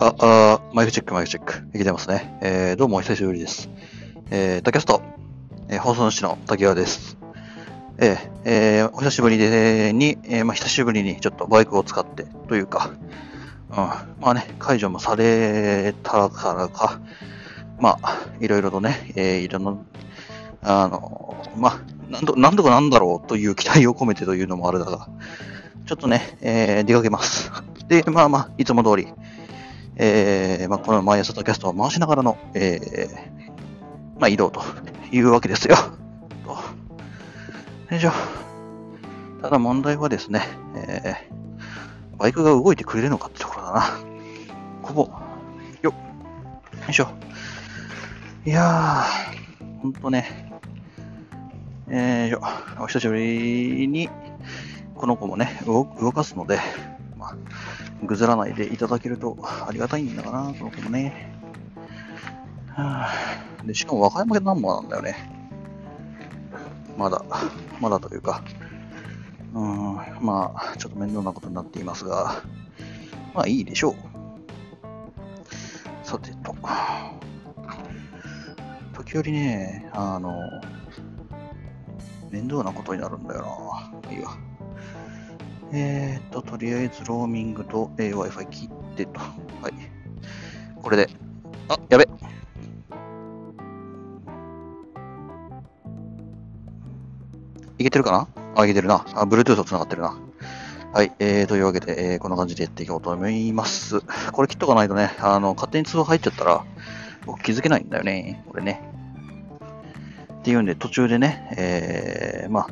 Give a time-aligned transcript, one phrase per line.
[0.00, 1.54] あ、あマイクチェック、マイクチェック。
[1.74, 2.38] いけてますね。
[2.40, 3.68] えー、どうもお久しぶりです。
[4.30, 5.02] えー、タキャスト、
[5.68, 7.18] えー、放送主の滝川です。
[7.98, 12.92] えー、えー、お久しぶりで、に、えー、まあ、久しぶりにちょっとバイクを使って、というか、
[13.70, 17.00] うん、まあね、解除もされたからか、
[17.80, 19.76] まあ、いろいろとね、えー、いろんな、
[20.62, 25.08] あの、まあ、なんと、なんとかなんだろうという期待を込めてというのもあれだが、
[25.86, 27.50] ちょっとね、えー、出かけます。
[27.88, 29.08] で、まあまあ、いつも通り、
[29.98, 34.62] えー、まあ、この毎朝とキャストを回しながらの、えー、まあ、移動と
[35.10, 35.76] いうわけですよ。
[37.90, 38.12] よいしょ。
[39.40, 40.42] ただ問題はですね、
[40.76, 43.82] えー、バイクが動いてくれるのかってところだな。
[44.82, 45.10] ここ。
[45.82, 45.94] よっ。
[45.94, 47.08] よいしょ。
[48.44, 50.52] いやー、ほんとね、
[51.88, 52.42] えーよ、
[52.78, 54.10] お久しぶりに、
[54.94, 56.60] この子もね、動動かすので、
[57.16, 57.36] まあ、
[58.02, 61.32] ぐずらないでいただけるとありがたいんだかな、この子もね。
[63.64, 65.30] で、しかも和歌山県ナンバーなんだよね。
[66.96, 67.24] まだ、
[67.80, 68.42] まだというか、
[69.54, 72.42] うん、まあ、ちょっと面倒なことになっていますが、
[73.34, 73.94] まあいいでしょう。
[76.02, 76.54] さてと、
[78.94, 80.34] 時折ね、あの、
[82.30, 84.12] 面倒なことになるんだよな。
[84.12, 84.47] いいわ。
[85.72, 89.20] えーっと、とりあえずローミングと、えー Wi-Fi 切ってと。
[89.62, 89.72] はい。
[90.82, 91.08] これで、
[91.68, 92.08] あ、やべ。
[97.78, 98.28] いけてるかな？
[98.56, 99.04] あ、いけてるな。
[99.14, 100.16] あ、Bluetooth つながってるな。
[100.92, 101.12] はい。
[101.18, 104.00] えー、というわけで、えーこんな感じでやっていこうと思います。
[104.32, 106.64] これ切っとかないとね、あの、勝手に通話入っちゃったら、
[107.26, 108.42] 僕気づけないんだよね。
[108.48, 108.82] これね。
[110.32, 112.68] っていうんで、途中でね、えー、まあ、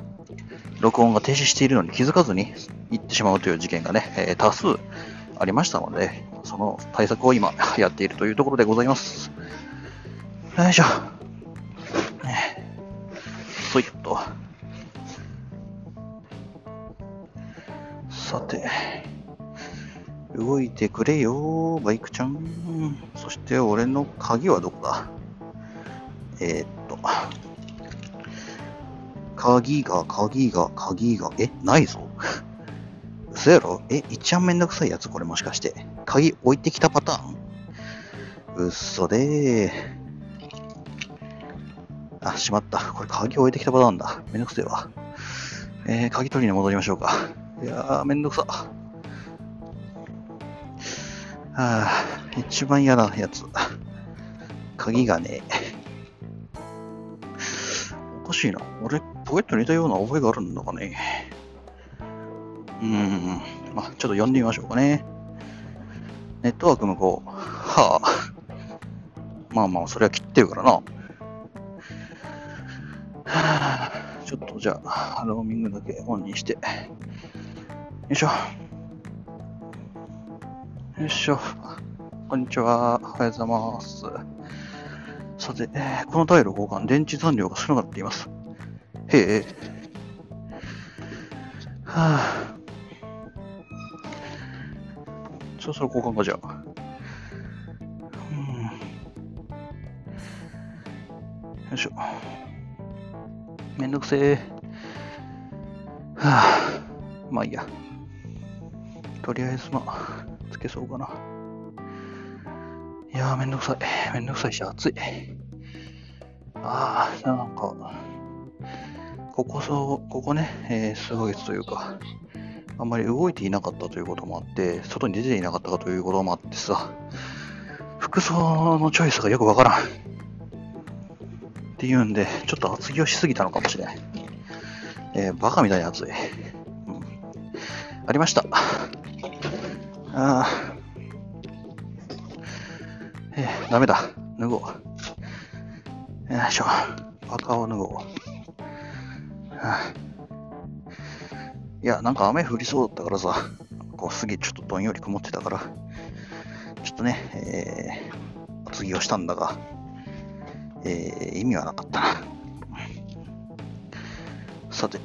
[0.80, 2.52] 録音が停止しているのに気づかずに
[2.91, 4.78] 行ってしまうという事件がね、えー多数
[5.38, 9.30] ありましたので、その対策を今 やっているというところでございます。
[10.56, 10.84] よいしょ。
[13.73, 14.18] そいっと。
[18.08, 18.64] さて、
[20.34, 22.96] 動いてくれよ、バイクちゃん。
[23.14, 25.06] そして俺の鍵はどこだ？
[26.40, 26.98] えー、っと。
[29.36, 32.08] 鍵が、鍵が、鍵が、え、ないぞ。
[33.33, 33.83] 嘘やろ？
[33.91, 35.86] え、一番めんどくさいやつこれもしかして。
[36.07, 37.36] 鍵置いてきたパターン？
[38.69, 39.96] 嘘でー。
[42.29, 42.79] あ、しまった。
[42.79, 44.23] これ鍵置いてきたパターンだ。
[44.33, 44.89] めんどくせえわ。
[45.86, 47.13] えー、鍵取りに戻りましょうか。
[47.63, 48.46] いやー、めんどくさ。
[48.48, 48.69] は
[51.58, 51.89] あ、
[52.36, 53.45] 一番嫌なやつ。
[54.77, 55.42] 鍵がね
[58.25, 58.61] おかしいな。
[58.83, 60.97] 俺、ポケットにいたような覚えがあるんだかね。
[62.81, 63.41] うーん。
[63.75, 65.05] まあ、ちょっと呼んでみましょうかね。
[66.42, 67.29] ネットワーク向こう。
[67.29, 68.35] はあ。
[69.51, 70.70] まあまあ、それは切ってるからな。
[70.70, 70.83] は
[73.25, 73.92] あ、
[74.25, 76.53] ちょっとじゃあ、ローミングだけオンにして。
[76.53, 76.61] よ
[78.11, 78.29] いしょ。
[81.01, 81.41] よいしょ。
[82.29, 83.01] こんにちは。
[83.03, 84.05] おはようございます。
[85.39, 85.69] さて、
[86.07, 88.31] このタイル交換、電池残量が少なくなっています。
[91.84, 92.56] はあ。
[95.58, 96.62] そろそろ交換か、じゃあ。
[98.30, 98.62] うん。
[101.70, 101.90] よいしょ。
[103.78, 104.38] めんどくせえ。
[106.16, 106.80] はあ。
[107.30, 107.66] まあいいや。
[109.22, 111.08] とりあえず、まあ、つけそうかな。
[113.12, 113.78] いやー、めんどくさい。
[114.14, 114.94] めんどくさいし、暑い。
[116.54, 117.86] ああ、なんか、
[119.36, 121.98] ここそう、ここね、えー数ヶ月というか、
[122.79, 126.91] あんまり動いていなかったということもあって、外に出ていなかったかということもあってさ、
[127.98, 129.82] 服装のチョイスがよくわからん。
[129.82, 129.87] っ
[131.76, 133.99] ていうんで、ちょっと厚着をしすぎたのかもしれない。
[135.14, 136.05] えーバカみたいに暑い。
[136.05, 136.12] うん、
[138.06, 138.43] ありました。
[138.43, 138.46] あ
[140.14, 140.46] あ。
[143.37, 144.00] えー、ダメだ。
[144.38, 144.60] 脱ごう。
[146.32, 146.64] よいしょ。
[147.28, 148.15] パーカーを脱ごう。
[151.82, 153.34] いや、なんか雨降りそうだったからさ、
[153.96, 155.60] こうすげえちょっとどんより曇ってたから、
[156.82, 159.56] ちょっとね、えー、厚着をしたんだが、
[160.84, 162.06] えー、意味はなかったな。
[164.70, 164.98] さて、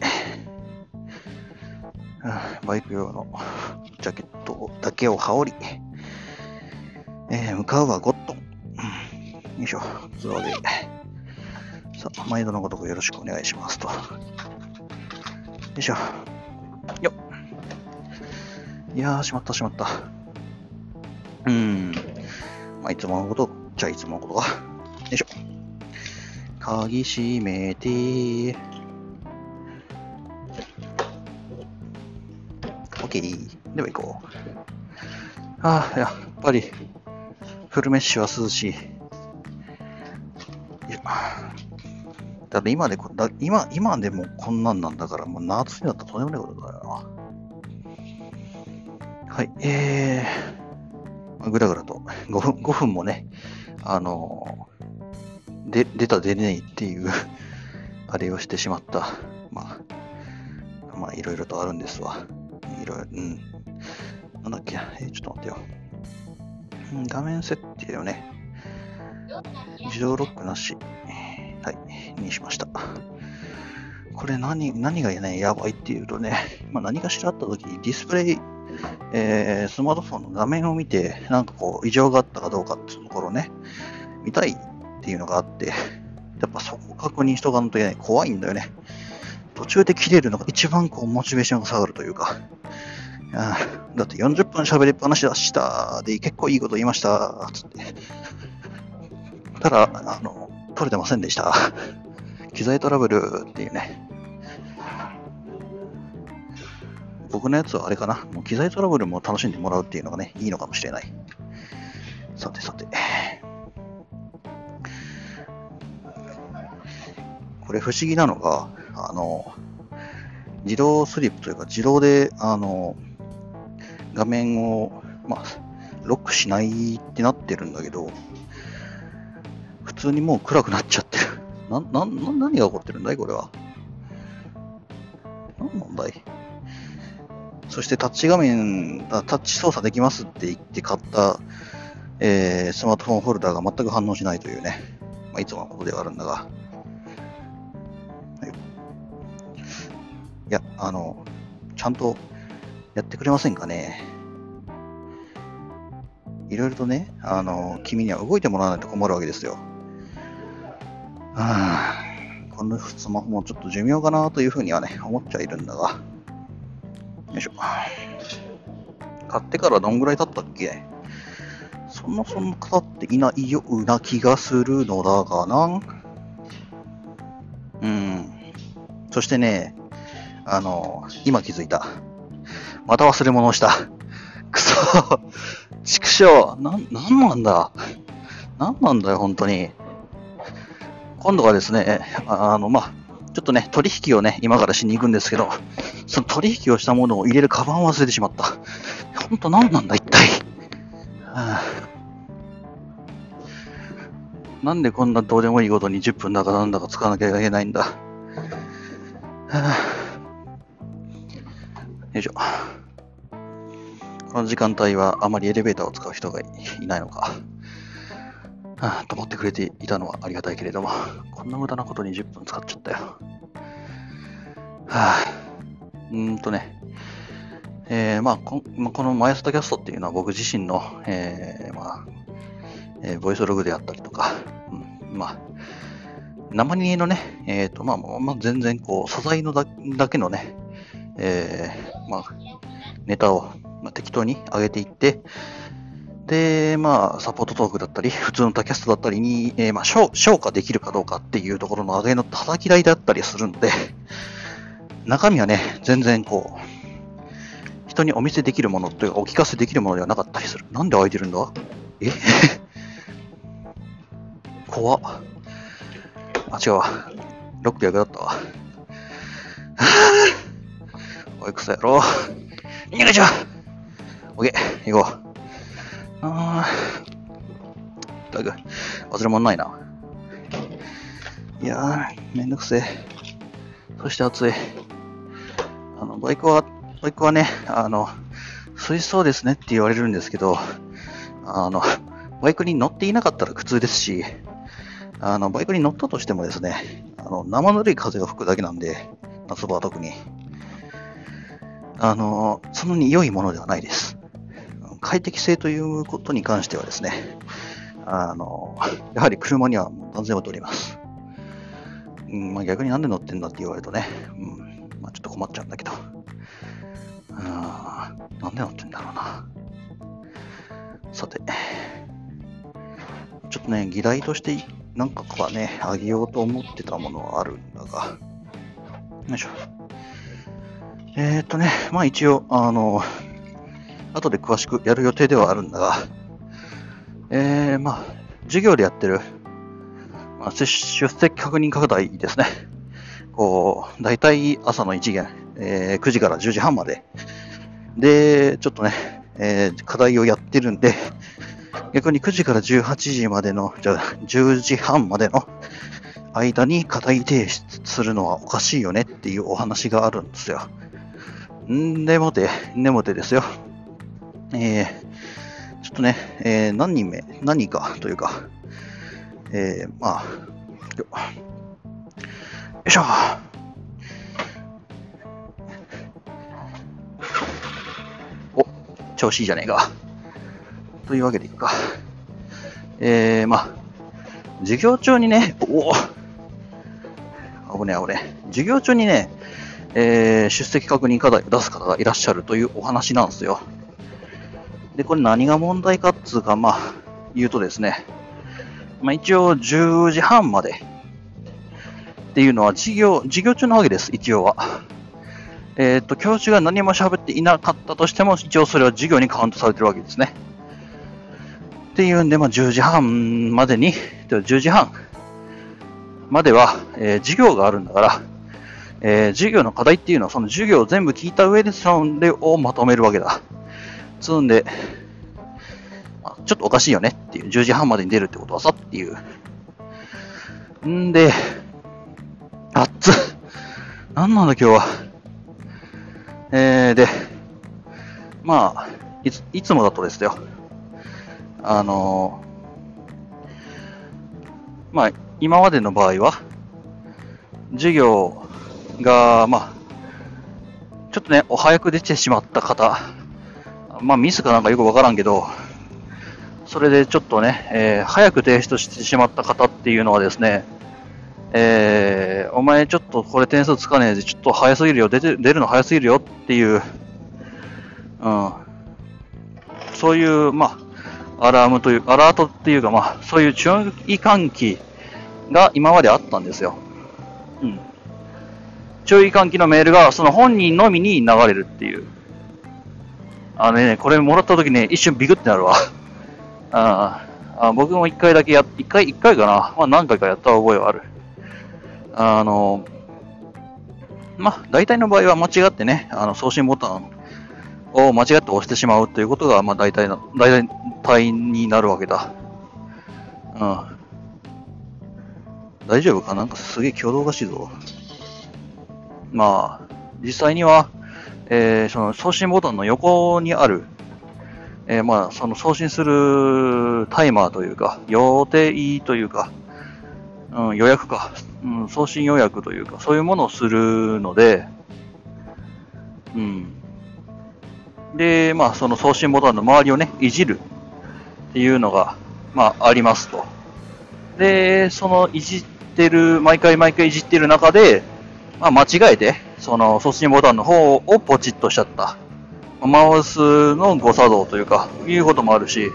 [2.65, 3.27] バイク用の
[3.99, 5.57] ジャケットだけを羽織り、
[7.31, 8.37] えー向かうはゴットン。
[8.37, 9.81] よいしょ、
[10.17, 10.51] ズワで。
[11.97, 13.89] さあ、毎度のごとくよろしくお願いしますと。
[15.81, 15.95] よいしょ。
[17.01, 17.13] よっ。
[18.95, 19.87] いやー、しまったしまった。
[21.45, 21.91] うーん。
[22.83, 24.47] まあ、いつものこと、じゃあいつものことか。
[24.47, 24.53] よ
[25.11, 25.25] いしょ。
[26.59, 28.55] 鍵閉めてー、
[32.91, 33.57] OK。
[33.75, 34.25] では行こう。
[35.63, 36.09] ああ、やっ
[36.43, 36.63] ぱり、
[37.69, 38.69] フルメッシュは涼しい。
[38.69, 38.73] い
[40.93, 41.01] や
[42.51, 42.97] だって今で
[43.27, 47.06] だ今、今でもこんなんなんだから、もう夏になったらとんでもないことだよ
[49.27, 49.33] な。
[49.33, 53.27] はい、えー、ぐらぐらと5分、5分もね、
[53.83, 54.68] あの
[55.68, 57.09] で、出た出れないっていう
[58.07, 59.07] あれをしてしまった。
[59.51, 59.77] ま
[60.94, 62.17] あ、まあ、いろいろとあるんですわ。
[62.81, 63.39] いろいろ、うん。
[64.44, 65.57] なんだっけ、えー、ちょっと待ってよ。
[67.07, 68.29] 画面設定をね、
[69.85, 70.75] 自動ロックなし、
[71.63, 72.67] はい、にしました。
[74.13, 76.37] これ何、何がね、やばいっていうとね、
[76.71, 78.37] まあ、何かしらあった時にディスプレイ、
[79.13, 83.51] えー、スマートフォンの画面を見て、なんかこう、異常があったかどうかっていうところね、
[84.23, 84.55] 見たいっ
[85.01, 85.73] ていうのがあって、や
[86.47, 87.95] っぱそこを確認しとかんといけない。
[87.97, 88.69] 怖いんだよね。
[89.53, 92.35] 途中で切れるのが一番こう、モチベーションが下がるというか、
[93.33, 93.57] あ
[93.95, 97.79] だって40分喋りっぱなしだしたで結構いいこと言いましたつって
[99.61, 100.40] ただあの
[100.81, 101.53] 取れてませんでした。
[102.53, 104.07] 機材トラブルっていうね。
[107.29, 108.25] 僕のやつはあれかな。
[108.33, 111.13] もう機材トラブルも楽しんでもらうっていうのがねいいのかもしれない。
[112.35, 112.87] さてさて。
[117.67, 119.53] これ不思議なのがあの
[120.63, 122.95] 自動スリップというか自動であの
[124.15, 125.43] 画面を、まあ、
[126.03, 128.09] ロックしないってなってるんだけど、
[130.01, 131.25] 通にもう暗くなっちゃってる。
[131.69, 133.51] な、な、な、何が起こってるんだいこれは。
[135.59, 136.24] 何なんだい
[137.69, 141.39] そしてタッチ画面、タッチ操作できますって言って買った、
[142.19, 144.80] えー、スマートフォンホルダーが全く反応しないというね、
[145.31, 146.48] まあ、いつものことではあるんだが。
[148.44, 148.51] い、い
[150.50, 151.24] や、あの、
[151.75, 152.18] ちゃんと
[152.95, 154.01] やってくれませんかね。
[156.50, 159.57] いろいろとね、あの、君には動いてもらわないと困るわけですよ。
[161.33, 162.03] は
[162.51, 165.99] あ、このスマホもちょっと寿命かなというふうにはね、思っちゃいるんだが。
[167.31, 167.51] よいしょ。
[169.29, 170.83] 買ってからどんぐらい経ったっけ？
[171.89, 175.81] そんなそんな経っていないような気がするのだがな。
[177.81, 178.29] うん。
[179.11, 179.73] そしてね、
[180.45, 181.85] あの、今気づいた。
[182.85, 183.71] また忘れ物をした。
[184.51, 185.19] くそ。
[185.83, 186.25] 畜生。
[186.59, 187.71] な、なんなんだ？
[188.59, 189.71] なんなんだよ、本当に。
[191.23, 192.91] 今度はですね、あの、まあ、
[193.33, 195.50] ちょっとね、取引をね、今からしに行くんですけど、
[196.07, 198.44] その取引をしたものを入れるカバンを忘れてしまった。
[199.29, 200.19] 本当何なんだ、一体。
[201.25, 201.62] はあ、
[204.63, 207.81] なんでこんなどうでもいいことに10分だかなんだか使わなきゃいけないんだ。
[207.81, 207.94] は
[209.50, 209.77] あ、
[212.13, 212.33] よいしょ。
[214.31, 216.45] この時間帯はあまりエレベーターを使う人がい
[216.88, 217.31] ないのか。
[218.81, 220.89] あ、と思ってくれていたのはありがたいけれども、
[221.31, 222.97] こんな無駄なことに10分使っちゃったよ。
[222.97, 223.17] は
[224.89, 225.17] あ、
[226.11, 226.81] うーんとね、
[227.89, 228.63] えー、まあこ、
[228.93, 232.05] この毎朝タキャストっていうのは僕自身の、えー、まあ、
[233.03, 234.31] えー、ボイスログであったりとか、
[234.71, 235.38] うん、まあ、
[236.51, 240.55] 生煮えのね、えっ、ー、と、まあ、まあ、全然こう、素材のだだけのね、
[241.17, 242.23] えー、まあ、
[243.05, 245.21] ネタをまあ、適当に上げていって、
[246.27, 250.09] で、まあ、サポートトークだったり、 普通のタキャストだったりに、えー、まあ、消
[250.39, 253.71] 化できるかどうかっていうところの上げの叩き台だったりするので、
[255.05, 256.61] 中身はね、全然こう、
[257.89, 260.65] 人にお見せできるものというか、お聞かせできるものではなかったりする。
[260.71, 261.51] なんで開いてるんだ？
[261.99, 262.11] え？
[264.67, 265.01] 怖っ。
[266.51, 266.85] あ、違うわ。
[267.61, 268.25] ロック役だったわ。
[268.27, 270.41] はぁ
[271.41, 271.99] おい、くそやろ。
[272.91, 273.27] 逃げちゃう
[274.37, 275.20] オッケー、行こう。
[276.21, 278.49] あー、だぐ、
[279.09, 279.79] 忘れ物ないな。
[281.61, 282.83] いやー、めんどくせえ。
[284.01, 284.53] そして暑い。
[285.99, 286.63] あの、バイクは、
[287.01, 288.09] バイクはね、あの、
[288.75, 290.57] 水槽ですねって言われるんですけど、
[291.45, 291.81] あの、
[292.41, 294.23] バイクに乗っていなかったら苦痛ですし、
[295.19, 299.09] あの、バイクに乗ったとしてもですね、あの、生ぬるい風が吹くだけなんで、
[299.47, 300.13] 夏場は特に。
[301.99, 304.20] あの、そんなに良いものではないです。
[305.01, 307.12] 快適性ということに関してはですね、
[308.05, 308.77] あの、
[309.13, 310.98] やはり車には断然劣ります。
[312.29, 314.05] うん、まあ、逆になんで乗ってんだって言われるとね、
[314.38, 315.91] うん、まあ、ちょっと困っちゃうんだけど、
[317.29, 319.46] うん、なんで乗ってんだろうな。
[321.12, 321.41] さて、
[323.50, 324.65] ちょっとね、議題として
[324.96, 328.17] なんかはね、あげようと思ってたものはあるんだが、
[329.27, 329.50] よいしょ。
[331.17, 333.01] えー、っとね、まあ一応、あの、
[334.13, 335.96] 後で詳しくやる予定ではあるんだが、
[337.30, 338.06] えー、まあ、
[338.44, 339.20] 授業でやってる、
[340.39, 342.46] まあ、出席確認拡大ですね。
[343.32, 347.03] こう、大体朝の1限、えー、9時から10時半まで。
[347.98, 348.91] で、ちょっとね、
[349.38, 350.94] えー、課題をやってるんで、
[351.94, 355.48] 逆に9時から18時までの、じゃあ10時半までの
[356.34, 360.62] 間に課題提出するのはおかしいよねっていうお話があるんですよ。
[361.72, 363.44] んでもて、んでもてですよ。
[364.53, 367.96] えー、ちょっとね、えー、何人目、何人か？
[368.01, 368.43] というか、
[369.51, 370.24] えー、まあ、
[370.98, 371.05] よ
[372.86, 373.01] いしょ。
[378.55, 378.65] お、
[379.15, 379.89] 調子いいじゃねえか。
[381.08, 381.72] というわけでいくか。
[383.00, 383.70] えー、まあ、
[384.60, 385.93] 授業中にね、おお
[387.79, 388.36] 危ね危ね。
[388.48, 389.29] 授業中にね、
[389.96, 393.60] えー、出席確認課題を出す方がいらっしゃるというお話なんですよ。
[394.95, 396.93] で、これ何が問題かっつうか、まあ、
[397.33, 398.05] 言うとですね、
[399.01, 400.83] まあ一応10時半まで
[402.31, 404.55] っていうのは授業、授業中なわけです、一応は。
[405.75, 410.33] えっ、ー、と、教授が何も喋っていなかったとしても、一応それは授業にカウントされてるわけですね。
[411.93, 413.93] っていうんで、まあ、10時半までに、
[414.29, 414.91] 10時半
[416.29, 418.21] までは、えー、授業があるんだから、
[419.01, 423.41] えー、授業の課題っていうのは、その授業を全部聞いた上で、それをまとめるわけだ。
[424.21, 424.65] つんで、
[426.23, 429.17] あちょっとおかしいよねっていう、10時半までに出るってことはさっていう。
[430.87, 431.31] んで、
[432.73, 433.11] あっつ。
[434.13, 434.85] なんなんだ今日は。
[436.51, 437.07] えー、で、
[438.43, 438.87] まあ、
[439.23, 440.37] いつ、いつもだとですよ。
[441.63, 446.41] あのー、まあ、今までの場合は、
[447.73, 448.43] 授業
[448.99, 449.81] が、まあ、
[451.11, 452.97] ちょっとね、お早く出てしまった方、
[454.01, 455.46] まあ、ミスかなんかよくわからんけど、
[456.65, 460.63] それでちょっとね、えー、早く提出してしまった方っていうのはですね、
[461.53, 466.81] えー、お前ちょっとこれ点数つかねえで、ちょっと早すぎるよ、出て出るの早すぎるよっていう、
[468.22, 468.53] うん、
[469.93, 470.77] そういう、ま
[471.39, 473.70] あ、アラームという、アラートっていうか、まあ、そういう注
[474.08, 474.77] 意喚起
[475.51, 476.75] が今まであったんですよ。
[477.62, 477.79] うん。
[479.05, 482.05] 注意喚起のメールが、その本人のみに流れるっていう。
[483.63, 485.75] あのね、これもらった時ね、一瞬ビクってなるわ。
[486.74, 487.25] あ
[487.58, 489.74] あ僕も一回だけや、一回、一回かな。
[489.77, 491.03] まあ何回かやった覚えはある。
[492.15, 492.84] あの、
[494.39, 497.12] まあ大体の場合は間違ってね、あの送信ボタン
[497.94, 500.68] を間違って押してしまうということが、まあ大体の、大
[501.03, 502.32] 体になるわけだ。
[503.60, 503.80] うん。
[505.88, 506.34] 大丈夫か？
[506.34, 507.70] なんかすげえ挙動がしいぞ。
[509.32, 510.89] まあ、実際には、
[511.53, 513.84] えー、その送信ボタンの横にある、
[514.88, 519.51] えー、まあ、その送信するタイマーというか、予定というか、
[520.53, 524.65] うん、予約か、うん、送信予約というか、そういうものをするので、
[526.38, 526.67] うん。
[528.15, 532.15] で、まあ、その送信ボタンの周りをね、いじるっていうのが、
[532.53, 533.43] まあ、ありますと。
[534.38, 535.63] で、そのいじっ
[535.98, 538.03] てる、毎回毎回いじってる中で、
[538.62, 542.18] まあ、間違えて、その送信ボタンの方をポチッとしちゃった。
[542.82, 545.91] マウスの誤作動というか、いうこともあるし、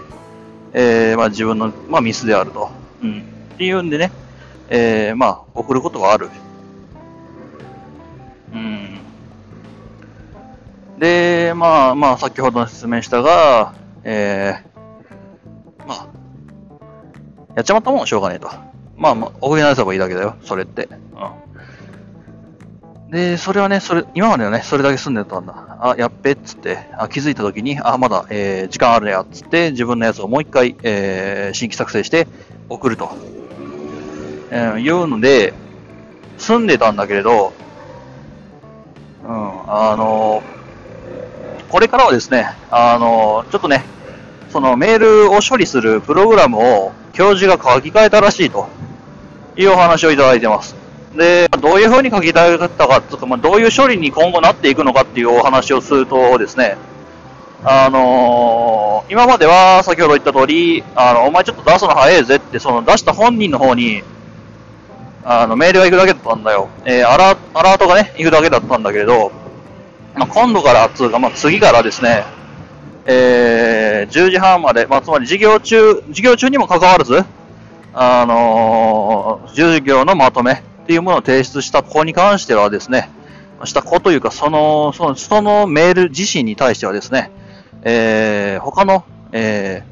[0.71, 2.69] えー、まあ自分の、まあ、ミスであると。
[3.03, 3.19] うん。
[3.55, 4.11] っていうんでね、
[4.69, 6.29] えー、まあ、送ることはある。
[8.53, 8.99] うん。
[10.97, 13.73] で、まあ、まあ、先ほど説明したが、
[14.05, 16.07] えー、まあ、
[17.55, 18.49] やっちまったもんしょうがねえと。
[18.95, 20.87] まあ、まあ、送り直せばいいだけだよ、それって。
[23.09, 25.77] で、それはね、それ、今まではね、それだけ済んでたんだ。
[25.79, 32.27] あ、やっべっつって、あ気づいた時に、あ、まだ、えー、時間あるやつって、自分のやつをもう一回、えー、新規作成して
[32.69, 33.09] 送ると。
[34.51, 35.53] えー、いうので、
[36.37, 37.53] 済んでたんだけれど、
[39.23, 40.57] うん、あのー
[41.69, 43.83] これからはですね、あの、ちょっとね、
[44.49, 48.69] そのメールを処理するプログラムを教授が書き換えたらしいと
[49.57, 50.75] いうお話をいただいてます。
[51.17, 56.77] で、どういう風に書き換えたかとか、まあ、どういう処理に今後なっていくのかっていうお話をするとですね、
[57.63, 64.03] あのー、今までは先ほど言った通り、あの、お前ちょっと出すの早いぜって、その出した本人の方に、
[65.25, 66.69] あの、メールが行くだけだったんだよ。
[66.85, 69.31] えー、アラアラートがね、行くだけだったんだけれど、
[70.15, 72.23] まあ、今度からつうか、まあ、次からですね、
[73.05, 77.23] えー、10時半まで、まあ、つまり授業中、授業中にもかかわらず、
[77.93, 83.09] あのー、授業のまとめっていうものを提出した子に関してはですね、
[83.65, 87.29] した子というか、その、その、そのメール自身に対してはですね、
[87.81, 89.03] えー、他の、
[89.33, 89.83] え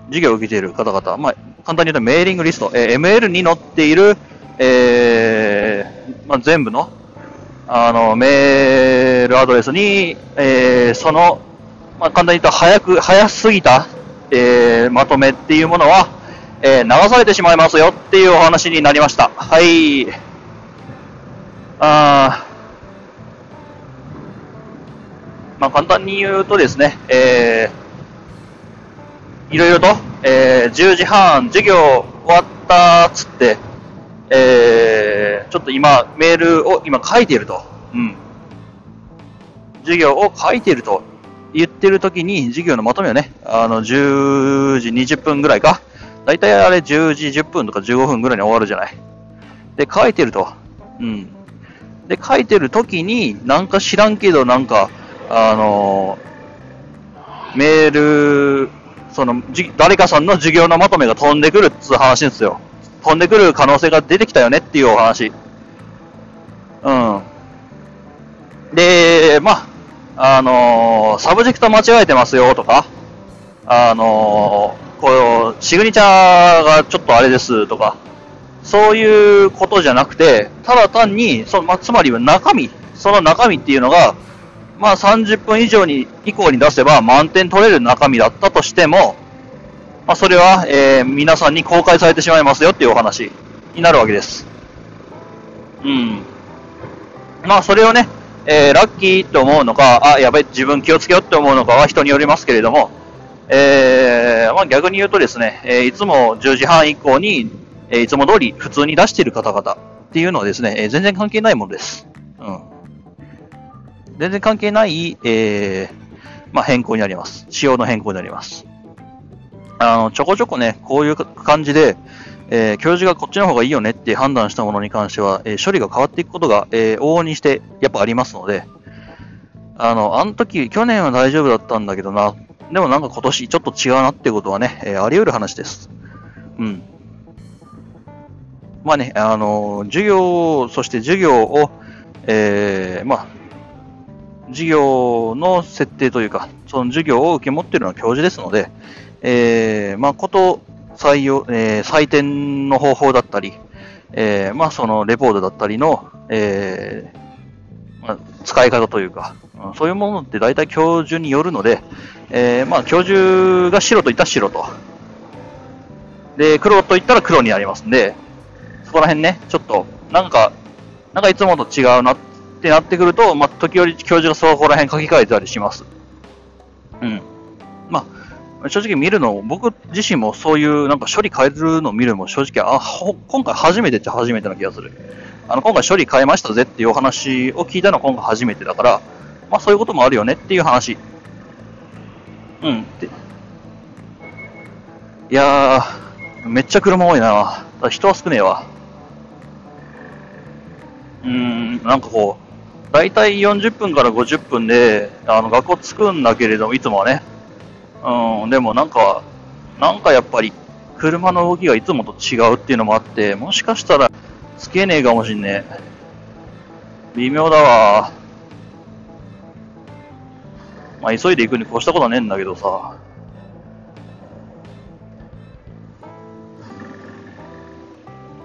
[0.00, 4.16] ー、授業を受けている方々、まあ、簡単に言うとメーリングリスト、えー、ML に載っている、
[4.58, 6.90] えー、まあ、全部の、
[7.68, 11.38] あの、メールアドレスに、えー、その、
[12.00, 13.86] まあ、簡単に言うと早く、早すぎた、
[14.32, 16.08] えー、まとめっていうものは、
[16.62, 19.30] えー、流されてしまいますよっていうお話になりました。
[19.36, 20.31] はい。
[25.62, 29.86] まあ、簡単に言うとですね、えー、いろいろと、
[30.24, 33.56] えー、10時半、授業終わったっつって、
[34.30, 37.62] えー、ちょっと今、メールを今書いていると。
[37.94, 38.16] うん。
[39.82, 41.04] 授業を書いていると
[41.52, 45.80] 言ってる時に、授業のまとめをね、あの、10時20分ぐらいか。
[46.26, 48.96] だいたいあれ10時10分とか15分ぐらいに終わるじゃない。
[49.76, 50.48] で、書いてると。
[50.98, 51.28] うん。
[52.08, 54.90] で、書いてる時に、なんか知らんけど、なんか、
[55.34, 56.18] あの、
[57.56, 58.68] メール、
[59.12, 62.60] その、じ誰かさんの授業のまとめが飛んでくるっつう話ですよ。
[63.02, 65.32] 飛んでくる可能性が出てきたよねっていうお話。
[66.82, 67.22] うん。
[68.74, 69.66] で、ま
[70.16, 72.84] あ、あの、サブジェクト間違えてますよとか、
[73.64, 77.96] あの、こう、シグニチャーがちょっとあれですとか、
[78.62, 84.14] そういうことじゃなくて、ただ単に、そのま、つまり中身、その中身っていうのが、
[84.82, 89.14] まあ30分以上に、以降に出せば満点取れる中身だったとしても、
[90.08, 93.30] まあそれは、えー、皆さんに公開されてしまいますよっていうお話
[93.76, 94.44] になるわけです。
[95.84, 96.22] うん。
[97.44, 98.08] まあそれをね、
[98.44, 102.90] えー、ラッキーって思うのか、あ、やばい、自分気をつけようって思うのかは人によりますけれども、
[103.50, 107.52] えー、まあ逆に言うとですね、えー、いつも10時半以降に、
[107.88, 109.76] えー、いつも通り普通に出している方々っ
[110.12, 112.08] ていうのはですね、えー、全然関係ないものです。
[112.40, 112.71] うん。
[114.18, 115.94] 全然関係ない、えー、
[116.52, 117.46] まあ、変更になります。
[117.50, 118.66] 仕様の変更になります。
[119.78, 121.96] あの、ちょこちょこね、こういう感じで、
[122.50, 128.64] えー、教授がこっちの方がいいよねって判断したものに関しては、えー、処理が変わっていくことが、えー、往々にしてやっぱありますので、
[129.78, 132.34] あの、あの時、去年は大丈夫だったんだけどな、
[132.70, 135.90] でもなんか今年ちょっと違うなっていうことはね、えあり得る話です。
[136.58, 136.82] うん。
[138.84, 141.70] まあね、あの、授業、そして授業を、
[142.26, 143.26] えまあ、
[144.52, 148.70] 授業の設定というか、その授業を受け持っているのは教授ですので、
[149.22, 150.60] えー、まあ、こと、
[150.96, 153.54] 採用、えー、採点の方法だったり、
[154.12, 159.34] えー、まあ、そのレポートだったりの、えー、まあ、使い方というか、
[159.76, 161.82] そういうものって大体教授によるので、
[162.30, 164.64] えー、まあ、教授が白と言ったら白と。
[166.36, 168.14] で、黒と言ったら黒になりますんで、
[168.84, 170.52] そこら辺ね、ちょっと、なんか、
[171.12, 172.31] なんかいつもと違うなって
[172.62, 175.84] ってなってくると、まあ、時折教授がそこら辺書き換えたりします。
[177.00, 177.20] うん。
[177.90, 178.06] ま
[178.62, 182.80] あ、正直見るの、僕自身もそういうなんか処理変えるのを見るのも正直、あ、
[183.26, 184.92] 今回初めてっちゃ初めてな気がする。
[185.48, 189.00] あの、今回処理変えましたぜっていうお話を聞いたのは今回初めてだから、
[189.50, 190.96] まあそういうこともあるよねっていう話。
[192.62, 192.86] うん。
[193.00, 193.08] で
[195.30, 197.64] いやー、めっちゃ車多いな。
[197.90, 198.62] 人は少ねえわ。
[201.24, 202.51] うーん、なんかこう、
[202.92, 207.22] 大体40分から50分で、あの、学校着くんだけれども、いつもはね。
[208.04, 209.22] うん、でもなんか、
[209.80, 210.52] なんかやっぱり、
[210.98, 214.10] 車の動きがいつもと違うっていうのもあって、もしかしたら、
[214.58, 215.80] つけねえかもしんねえ。
[217.16, 218.12] 微妙だわ。
[221.00, 222.94] まあ、急いで行くに越したことはねえんだけどさ。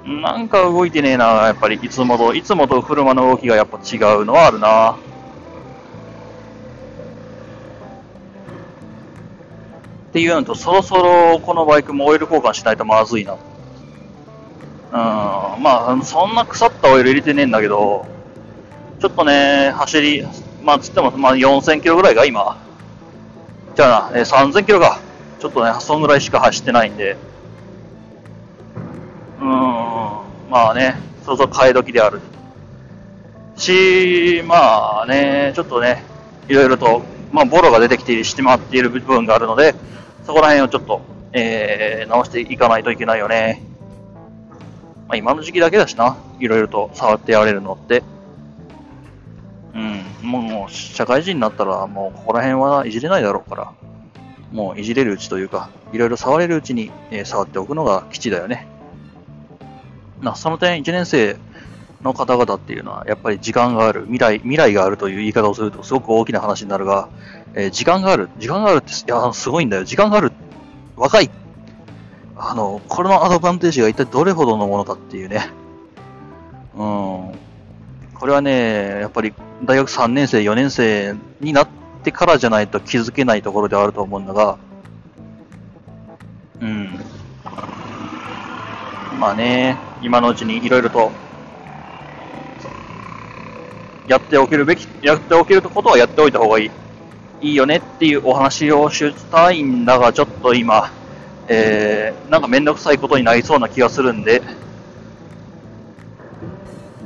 [0.07, 4.91] なんか動いてねえな、やっぱり、いつもと、いつもと車の動きがやっぱ違うのはあるな。
[4.91, 4.95] っ
[10.13, 13.33] ていうのと、そろそろこのバイクもオイル交換しないとまずいな。
[13.33, 13.39] うん、
[15.61, 18.05] まあ、そんな腐ったオイル入れてねえんだけど、
[19.01, 20.25] ちょっとね、走り、
[20.63, 22.57] まあ、つっても、まあ、4000キロぐらいが今。
[23.75, 25.01] じゃあな、えー、3000キロか。
[25.39, 27.17] ちょっとね、そんぐらいしか走ってないんで、
[29.39, 29.76] うん、
[30.49, 32.21] まあね、そろそろ替え時である。
[33.57, 36.03] し、まあね、ちょっとね、
[36.47, 39.75] いろいろと、まあ、ボロが出てきてしまっている部分があるので、
[40.25, 41.01] そこら辺をちょっと、
[41.33, 43.61] えー、直していかないといけないよね。
[45.07, 48.03] まあ、今の時期だけだしな、いろいろと触ってやれるのって。
[49.73, 53.71] うん、もう、社会人になったら、もう、ここら辺はいじれないだろうから、
[54.51, 58.67] もう、いじれるうちというか、いろいろ触れるうちに、えー、触っておくのが基地だよね。
[60.21, 61.37] まあ、その点1年生
[62.01, 67.09] の方々っていうのは、やっぱり時間がある、未来、未来があるという言い方をするとすごく大きな話になるが、
[67.53, 69.83] えー、時間がある、時間があるって、いや、すごいんだよ。
[69.83, 70.31] 時間がある。
[70.95, 71.29] 若い。
[72.35, 75.49] あの、これのアドバンテージが一体どれほどのものかっていうね。
[76.75, 77.31] うん。
[78.13, 81.67] これはね、やっぱり大学3年生、4年生になっ
[82.03, 84.57] てからじゃないと気づけないところではあると思うんだが、
[86.61, 86.99] うん。
[89.17, 91.11] まあね、今のうちにいろいろと
[94.07, 96.71] やっておけるべき、やっておけることはやっておいた方がいい。
[97.41, 100.91] いいよねっていうお話をしたいんだが、ちょっと今、
[101.47, 104.41] えー、なんかめんどくさいことになりそうな気がするんで、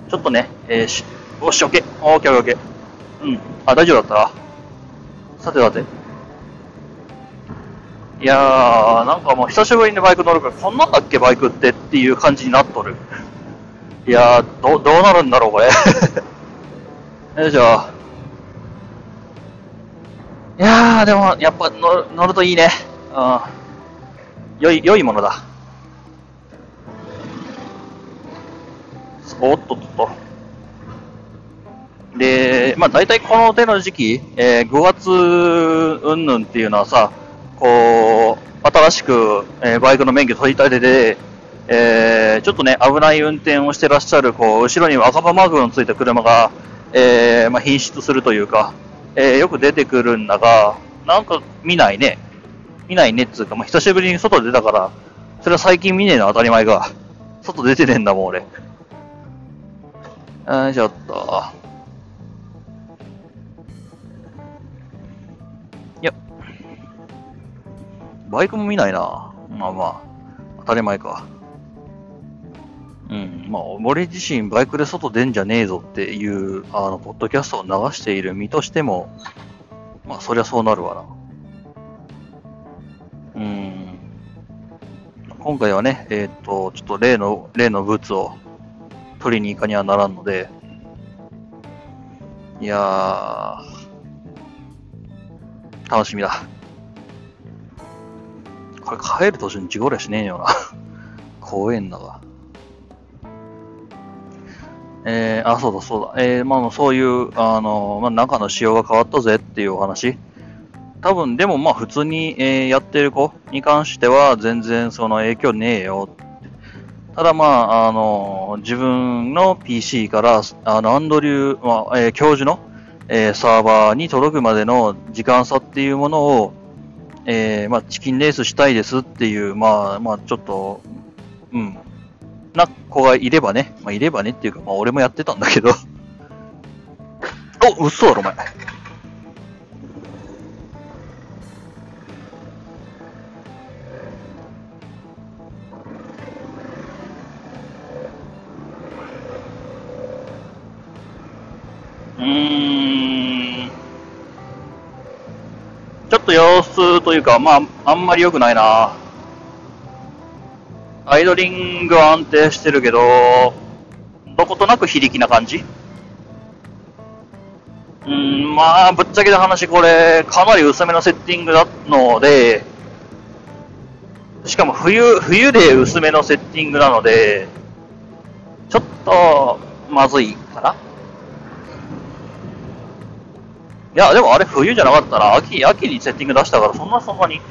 [0.10, 1.04] ちょっとね、えー、し、
[1.42, 2.58] よし、オッケー、オッケー、ケー。
[3.24, 3.40] うん。
[3.66, 4.30] あ、大丈夫だっ
[5.38, 5.44] た？
[5.44, 6.01] さてさて。
[8.22, 12.96] いやー、なんかもう久しぶりにバイク乗るから、こんなんだっけ、バイクってっていう感じになっとる。
[14.08, 15.66] いやー、ど、どうなるんだろう、これ。
[17.42, 17.82] よいしょ。
[20.60, 22.70] いやー、でも、やっぱ乗乗るといいね。
[23.16, 23.40] うん。
[24.60, 25.42] 良い、良いものだ。
[29.40, 30.10] おっとっとっと。
[32.20, 37.12] で、まあ大体この手の時期、えー、5月うんぬんっていうのはさ、
[37.62, 41.18] こう、新しく、えー、バイクの免許取り立てで、
[41.68, 46.50] えー、ちょっとね、危ない運転をしてらっしゃる、こう、後ろに赤羽マークのついた車が、
[46.92, 48.74] えー、まあ、品質するというか、
[49.16, 52.18] えー、よく出てくるんだが、なんか見ないね。
[52.88, 54.90] 見ないねっつうか、まあ、久しぶりに外出たから、
[55.42, 56.90] それは最近見ねえの当たり前か。
[57.44, 58.40] 外出てねえんだもん、俺。
[58.40, 58.46] よ
[60.70, 61.61] いしょっと。
[68.32, 69.34] バイクも見ないな。
[69.50, 70.02] まあまあ、
[70.60, 71.26] 当たり前か。
[73.10, 79.10] うん、まあ、俺自身バイクで外出んじゃねえぞっていう、あの、ポッドキャストを流している身としても、
[80.08, 81.06] まあ、そりゃそうなるわ
[83.36, 83.42] な。
[83.42, 83.98] うん。
[85.40, 88.38] 今回はね、えー、っと、ちょっと例の、例のブーツを
[89.20, 90.48] 取りに行かにはならんので、
[92.62, 93.72] いやー、
[95.92, 96.46] 楽しみだ。
[98.84, 100.46] これ帰る途中に事故りゃしねえよな。
[101.40, 102.20] 怖えんだが。
[105.04, 106.24] えー、あ、そうだそうだ。
[106.24, 110.18] えー、まあ、そういう、あの、まあ、中の仕様が変わったぜっていうお話。
[111.02, 116.10] 多分、でもまあ、普通に、えー、やってる子に関しては、全然その影響ねえよ。
[117.16, 122.60] ただまあ、あの、自分の PC から、あの、アンドリュー、まあ、えー、教授の、
[123.08, 126.54] えー、サーバーに届くまでの時間差っていうものを、
[127.26, 130.82] えー、まあ、チキンレースしたいですっていう、まあ、まあ、ちょっと、
[131.54, 131.78] うん、
[132.54, 135.72] な子がいればね、まあ、いればねっていうか、まあ、俺もやってたんだけど
[137.80, 138.36] お、嘘だろ、お前。
[152.18, 153.21] うん。
[156.12, 158.92] ちょっと様子というか、まあ、あんまり良くないな。
[161.06, 163.54] アイドリングは安定してるけど、
[164.36, 165.64] どことなく非力な感じ？
[168.06, 172.66] うん、まあ、ぶっちゃけた話、これ、かなり薄めのセッティングなので、
[174.44, 177.48] しかも冬、冬で薄めのセッティングなので、
[178.70, 180.76] ちょっと、まずいかな
[183.96, 187.42] いや、でもあれ冬じゃなかったら、秋、秋にセッティング出したから、そんなそんなに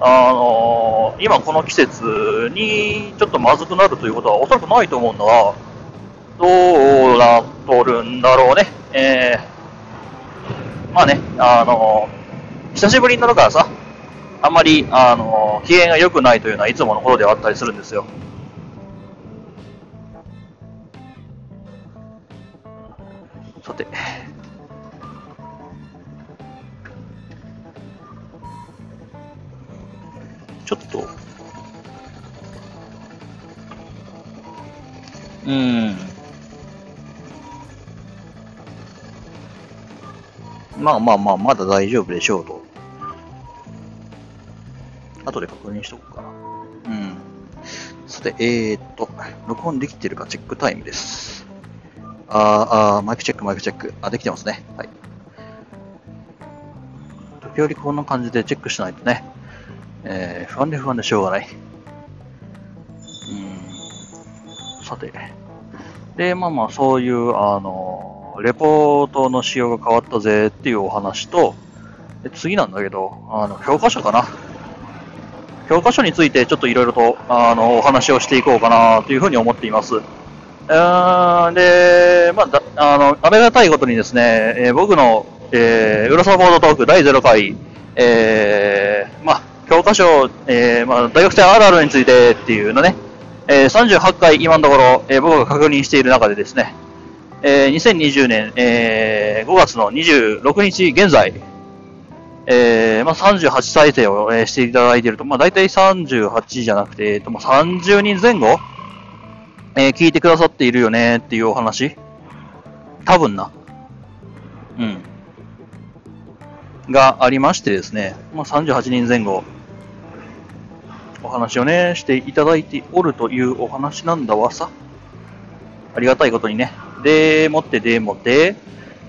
[0.00, 5.54] あのー、今この季節にちょっとまずくなるということはおそらくないと思うんだが、
[6.38, 8.66] どうなっとるんだろうね。
[8.92, 13.68] えー、まあね、あのー、久しぶりになるからさ、
[14.42, 18.04] あんまり、あのー、機嫌が良くないというのはいつものことではあったりするんですよ。
[23.62, 23.86] さて。
[30.64, 31.08] ちょっと、
[35.46, 35.96] うん。
[40.78, 42.62] まあまあまあ、まだ大丈夫でしょうと。
[45.24, 46.28] 後で確認しとくかな。
[46.28, 46.32] う
[46.94, 47.16] ん。
[48.06, 49.08] さて、えー、っと、
[49.46, 51.46] 録音できてるかチェックタイムです。
[52.28, 53.94] あー、あーマイクチェック、マイクチェック。
[54.02, 54.62] あ、できてますね。
[54.76, 54.88] はい。
[57.42, 59.24] 時折こんな感じでチェックしないとね。
[60.04, 61.48] えー、不安で不安でしょうがない。
[63.30, 64.84] うん。
[64.84, 65.12] さて。
[66.16, 71.54] で、まあまあ、そういう、あの、レポートの仕様が変わったぜっていうお話と、
[72.22, 74.26] で次なんだけど、あの、教科書かな。
[75.68, 79.94] 教科書についてちょっといろいろと、あの、お話をしていこうかなというふうに思っています。
[79.96, 80.00] うん、
[81.54, 87.54] で、まあ、だあの、ありがたいことにですね、えー、僕の、えー、浦沢ボードトーク第0回、
[87.96, 92.94] えー、まあ、教科書、えー、まあ、大学生あるあるについてっていうのね、
[93.48, 96.74] えー、38回今のところ、えー、僕が確認している中でですね、
[97.42, 101.34] えー、2020年、えー、5月の26日現在、
[102.46, 108.58] えー、まあ、38再生を、えー、していただいていると、まあ、大体38じゃなくて、えっと、まあ、30人前後、
[109.76, 111.96] えー、聞いてくださっているよねっていうお話。
[113.04, 113.50] 多分な。
[114.78, 115.13] うん。
[116.90, 119.44] がありましてですね、まあ、38人前後、
[121.22, 124.68] お話をね、していただいておるというお話なんだわさ。
[125.94, 126.72] ありがたいことにね。
[127.02, 128.56] でもって、でもって、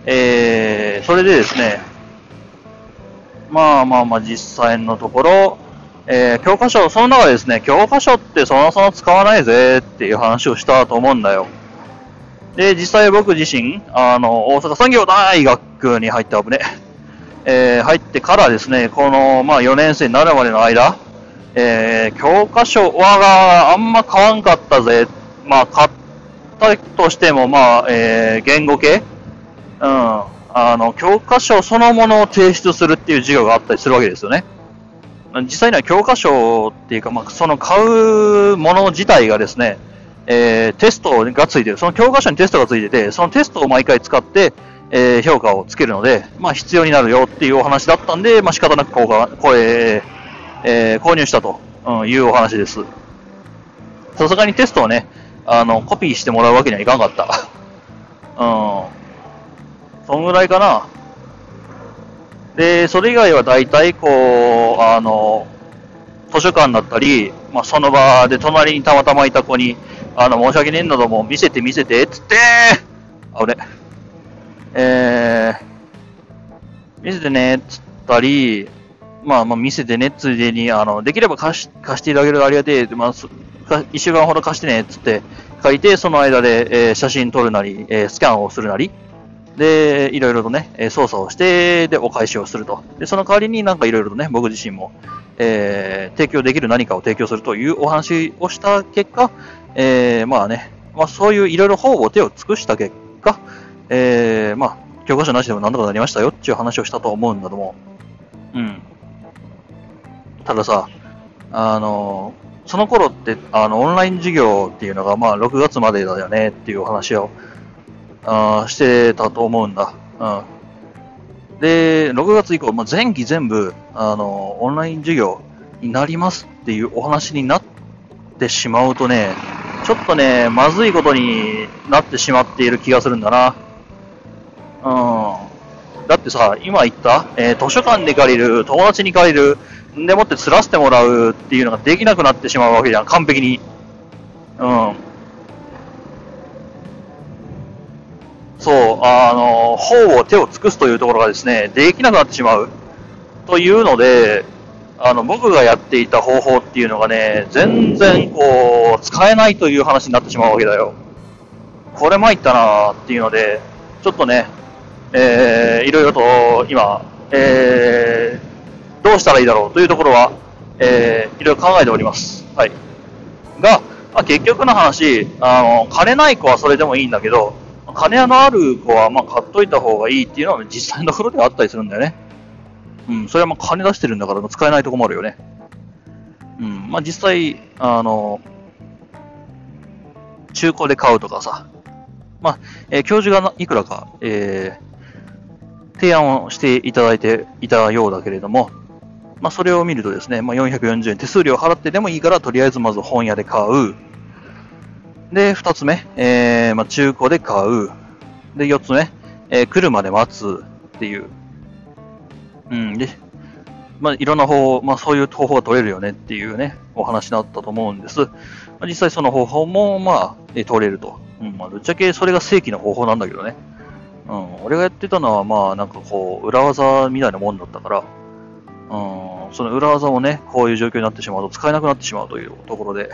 [0.05, 1.81] えー、それでですね、
[3.49, 5.57] まあまあまあ実際のところ、
[6.07, 11.47] えー、教科書、その中でですね、教科書ってそもそも使わないぜっていう話をしたと思うんだよ。
[12.55, 16.59] で、実際僕自身、あの、大阪産業大学に入って危ね、
[17.45, 20.97] えー、入ってからですね、この、まあ4年生になるまでの間、
[21.55, 25.08] えー、教科書はあんま買わんかったぜ。
[25.45, 25.89] まあ、買っ
[26.60, 29.03] たとしても、まあ、えー、言語系
[29.79, 30.23] うん。
[30.58, 34.43] あの、教科書そのものを提出するっていう授業があったりするわけですよね。
[35.43, 39.77] 実際には教科書っていうか、まあ、その買うもの自体がですね、
[40.27, 41.77] えー、テストがついてる。
[41.77, 44.53] その教科書にテストがついてて、そのテストを毎回使って、
[44.91, 50.04] えー、評価をつけるので、まあ、必要になるよっていうお話だったんで、まあ、仕方なくこう、これ、
[50.63, 51.60] えー、購入したと
[52.06, 52.80] いうお話です。
[54.15, 55.08] さすがにテストをね、
[55.45, 57.28] あの、コピーしてもらうわけにはいかんかった。
[58.38, 60.06] うん。
[60.08, 60.88] そんぐらいかな。
[62.56, 65.48] で、それ以外は大体こう、あの、
[66.32, 69.78] 図書館だったり、まあ、その場で隣にたまたまいた子に、
[70.15, 72.36] あの、申し訳ねえんだども、見せて見せて、つって、
[73.34, 73.58] あ、俺、
[74.75, 78.67] えー、見せてねっ、つったり、
[79.23, 85.21] まあ、まあ、見せてね、ついでに、あの、できれば貸し、貸していただけるとありがてえ、まあ、一週間ほど貸してねっ、つって
[85.63, 88.91] 書いて、その間で、えー、写真撮るなり、えー、スキャンをするなり、
[89.55, 92.83] で、いろいろとね、操作をして、で、お返しをすると。
[92.99, 94.91] で、その代わりになんかいろいろとね、僕自身も、
[95.38, 99.31] えー、提供できる何かを提供するというお話をした結果、
[99.75, 103.39] えー、まあね、まあそういういろいろ方々手を尽くした結果、
[103.89, 107.76] えー、まあ、教科書なしでも何とかなりましたよっていう話をしたと思うんだけども、
[108.54, 108.82] うん。
[110.43, 110.88] たださ、
[111.52, 112.34] あの、
[112.65, 117.30] その頃って、あの、オンライン授業っていうのが、まあ、6月までだよねっていう話を、
[118.26, 119.93] あしてたと思うんだ。
[120.19, 120.26] う
[121.58, 121.60] ん。
[121.60, 125.41] で、6月以降、まあ、前期全部、あの、オンライン授業
[125.82, 127.62] になりますっていうお話になっ
[128.39, 129.34] てしまうとね、
[129.86, 133.56] ちょっとね、まずいことになってしまっている気がするんだな。
[134.86, 134.89] う
[136.04, 136.08] ん。
[136.08, 139.58] だってさ、今言った、えー、図書館で借りる、友達に借りる、
[139.98, 143.60] でもって釣らせてもらうっていうのができなくなってしまうわけじゃん、完璧に。
[144.60, 144.95] うん。
[148.60, 152.69] そう、あの、方を手を尽くすというところがですね、できなくなってしまう。
[153.48, 154.45] というので、
[154.98, 160.93] あの、僕がやっていた方法っていうのがね、全然こう、使えないという話になってしまうわけだよ。
[161.95, 163.60] これ参ったなーっていうので、
[164.04, 164.48] ちょっとね、
[165.17, 167.01] えー、いろいろと今、
[167.32, 170.34] えー、どうしたらいいだろうというところは、
[170.78, 172.45] えー、いろいろ考えております。
[172.54, 172.71] はい。
[173.62, 173.80] が、
[174.13, 177.54] まあ、結局の話、あの、金ない子はそれでもいいんだけど、
[177.93, 182.13] 金のある子はま買っといた方がいいっていうのは実際のところではあったりするんだよね。
[183.08, 185.38] うん、それはまあ金出してるんだから使えないとこもあるよね。
[186.60, 188.41] うん、まあ実際、あの、
[190.51, 191.67] 中古で買うとかさ、
[192.41, 194.94] まあ、えー、教授がいくらか、えー、
[195.95, 198.69] 提案をしていただいていたようだけれども、
[199.41, 203.95] まあ、それを見るとですね、まあ、440円手数料払ってでもいいから、とりあえずまず本屋で買う。
[205.31, 207.89] で、二つ目、えー、まあ、中古で買う。
[208.55, 209.10] で、四つ目、
[209.49, 210.63] えー、来るまで待つ
[210.95, 211.25] っていう。
[212.71, 213.10] うん、で、
[213.99, 218.21] まあ、いろんな方法、まあ、そういう方法が取れるよねっていうね、お話だったと思うんです。
[218.21, 218.29] ま
[218.81, 221.19] あ、実際その方法も、まあ、え取れると。
[221.41, 223.55] うん、まあ、ぶっちゃけそれが正規の方法なんだけどね。
[224.27, 228.01] うん、俺がやってたのは、まあ、なんかこう、裏技みたいなもんだったから、う
[229.51, 233.11] ん、その裏技をね、こういう状況になってしまうと使えなくなってしまうというところで、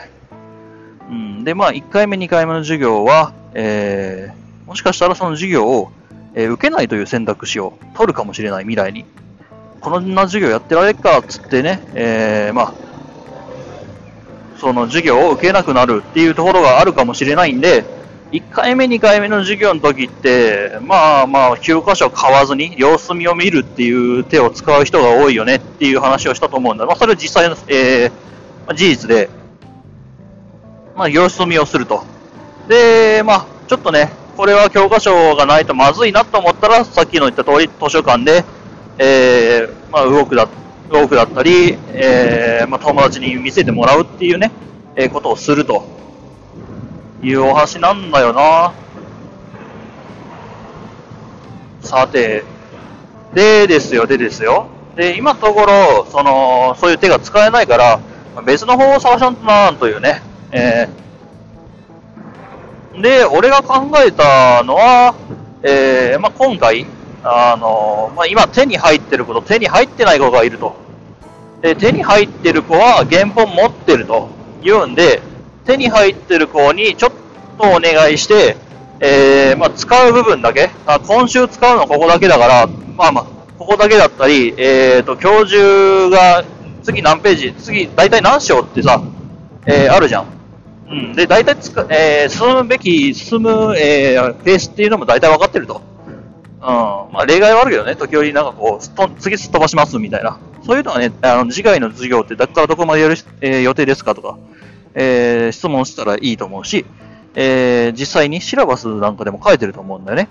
[1.10, 5.92] うん、で、まあ、1回目、2回目の授業は、えー、もしかしたらその授業を、
[6.34, 9.06] えー受けないという選択肢を取るかもしれない未来に。
[9.82, 12.74] こんな授業やってられっかっつってね、えー、まあ、
[14.58, 17.84] その授業を受けなくなるっていうところがあるかもしれないんで、
[18.32, 26.86] 1回目、2回目の授業の時って、まあまあ、教科書を買わずに様子見を見るっていう手を使う人が多いよねっていう話をしたと思うんだ。
[26.86, 28.32] まあ、それは実際の、えー
[28.74, 29.28] 事実で、
[30.96, 32.06] まあ、様子見をすると。
[32.70, 38.46] で、まあ、ちょっとね、これは教科書がないとまずいなと思ったら、さっきの言った通り、図書館で、
[38.98, 40.48] えーまあ、動くだ、
[40.90, 44.52] 動くだったり、えーまあ、友達に見せてもらうっていうね、
[44.96, 45.84] えーことをすると
[47.22, 48.74] いうお話なんだよな。
[51.82, 52.44] さて、
[53.34, 54.68] でですよ、でですよ。
[54.96, 58.00] で、今のところ、その、そういう手が使えないから、
[58.46, 61.02] 別の方法を探さんとなというね、えー
[63.02, 65.16] で、俺が考えたのは、
[65.64, 66.86] えーまあ、今回、
[67.24, 70.76] あのまあ、今手に入ってる子と手に入ってない子がいると。
[71.62, 74.30] で、手に入ってる子は原本持ってると
[74.62, 75.22] 言うんで、
[75.66, 77.12] 手に入ってる子にちょっ
[77.58, 78.58] とお願いして、
[79.00, 83.26] えーまあ、使う部分だけあ、今週使うのここだけだから、まあまあ、
[83.58, 86.44] ここだけだったり、えーと、教授が
[86.84, 89.02] 次何ページ、次大体何章ってさ、
[89.66, 90.26] えーあるじゃん。
[90.90, 91.14] うん。
[91.14, 95.82] で、大体つか、えー進むべき、進む、えーペースっていうのも大体分かってると。
[96.08, 96.66] うん。
[96.66, 100.40] まあ、例外はあるけどね、時折なんかこう、すっと次すっ飛ばしますみたいな。
[100.66, 104.38] そういうのはね、あの、次回の授業ってどこからどこまでやる、えー予定ですかとか、
[104.94, 106.86] えー質問したらいいと思うし、
[107.36, 110.30] えー実際にシラバスなんかでも書いてると思うんだよね。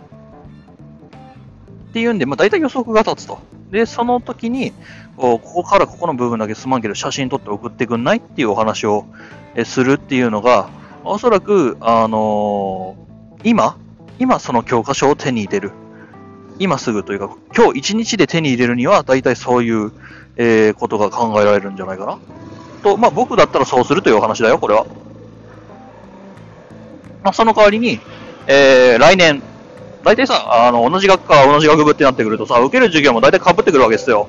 [1.90, 3.40] っていうんで、まあ、大体予測が立つと。
[3.70, 4.72] で、その時に、
[5.16, 9.06] こうここからここの部分だけすまんけど、写真撮って送ってくんないっていうお話を
[9.64, 10.70] するっていうのが、
[11.04, 13.76] おそらく、あのー今、
[14.18, 15.72] 今その教科書を手に入れる。
[16.58, 19.92] 今すぐというか、今日一日で手に入れるには、大体そういう、
[20.36, 22.18] えーことが考えられるんじゃないかな。
[22.82, 24.86] と、まあ僕だったらそうするというお話だよ、これは。
[27.22, 28.00] まあその代わりに、
[28.46, 29.42] えー来年、
[30.04, 34.28] 大体さ、あの、同じ学科、同じ学部ってなってくるとさ、受ける授業も大体被ってくるわけですよ。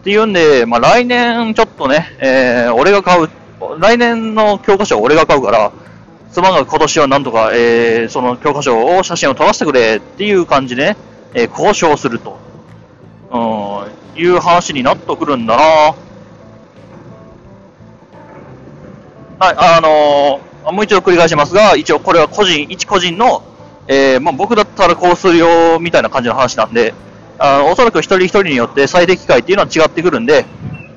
[0.00, 3.28] っていうんで、まあ来年ちょっとね、えー俺が買う、
[3.78, 5.72] 来年の教科書は俺が買うから、
[6.30, 10.96] すまんが今年はなんとか、えーその教科書を写真を撮らせてくれっていう感じでね、
[11.34, 12.38] えー交渉すると、
[13.32, 15.94] うん、いう話になってくるんだな
[19.38, 23.42] はい、あのーもう一度繰り返しますが、一応これは個人、一個人の、
[23.86, 26.92] えーまあ、僕だったらこうするよみたいな感じの話なんで、
[27.38, 30.44] あおそらく一人一人によって最適解っていうのは違ってくるんで、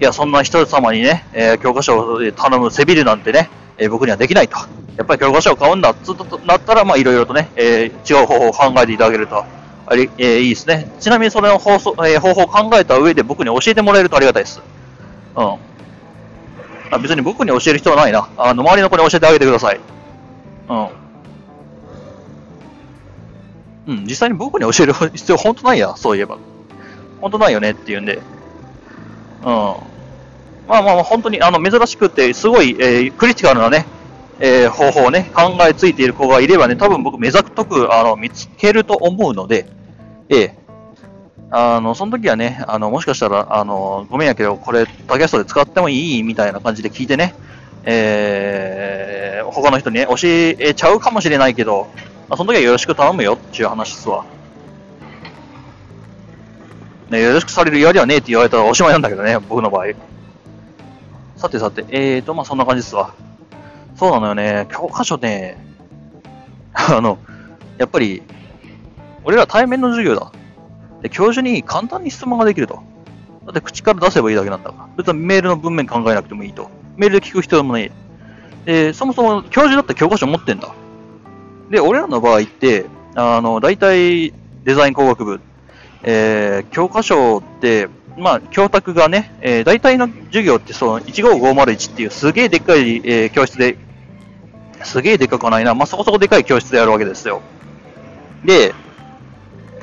[0.02, 4.58] いや、そんな人様にね、えー教科書を頼む背ビルなんてね、えー僕にはできないと。
[4.98, 9.46] やっぱり教科書を買うんだっつとなったら、まあ、いろいろとね、えー違う方法を考えていただけると、
[9.86, 10.92] ありえーいいですね。
[11.00, 14.62] ちなみにそれの方法,、えー方法を考えた上で僕に教えてもらえるとありがたいです。
[15.38, 15.56] うん。
[16.92, 18.30] あ別に僕に教える必要はないな。
[18.38, 19.80] あの、周りの子に教えてあげてください。
[20.70, 20.88] うん。
[23.88, 26.38] うん、実際に僕に教える必要本当ないや、そういえば。
[27.22, 28.18] 本当ないよねっていうんで。
[28.18, 29.44] うん。
[29.44, 33.86] まあまあ、本当に、あの、珍しくて、すごい、えークリティカルなね、
[34.40, 39.68] えー方法をね、考えついている子がいればね、多分僕目ざくとく、あの、見つけると思うので、
[40.30, 40.56] ええ
[41.54, 47.36] あの、その時はね、あの、もしかしたら、あの、ごめんやけど、これ、タキャストで使ってもいいみたいな感じで聞いてね、
[47.84, 51.88] えー、他の人にね、教えちゃうかもしれないけど、
[52.30, 54.24] まあ、その時はよろしく頼むよっていう話っすわ。
[57.10, 59.88] ね、よろしくされる義理はねえって言われたらおしまいなんだけどね、僕の場合。
[61.36, 63.14] さてさて、えーと、まあ、そんな感じっすわ。
[63.98, 65.58] そうなのよね、教科書ね、
[66.74, 67.18] あの、
[67.78, 68.24] やっぱり、
[69.26, 70.32] 俺ら対面の授業だ。
[71.02, 72.76] で、教授に簡単に質問ができると。
[73.46, 74.90] だって口から出せばいいだけなんだから。
[74.98, 76.70] 別にメールの文面考えなくてもいいと。
[76.98, 77.92] メールで聞く必要もない。
[78.66, 80.74] で、そもそも教授だって教科書持ってんだ。
[81.70, 82.86] で、俺らの場合って、
[83.16, 84.34] あの、大体
[84.64, 85.42] デザイン工学部、
[86.04, 93.78] えー、教科書って、まあ、教託がね、えー、大体の授業ってその15501っていうすげえでっかい、えー教室で、
[94.84, 97.42] すげえでっかくはないな、まあ、そこそこでかい教室でやるわけですよ。
[98.44, 98.74] で、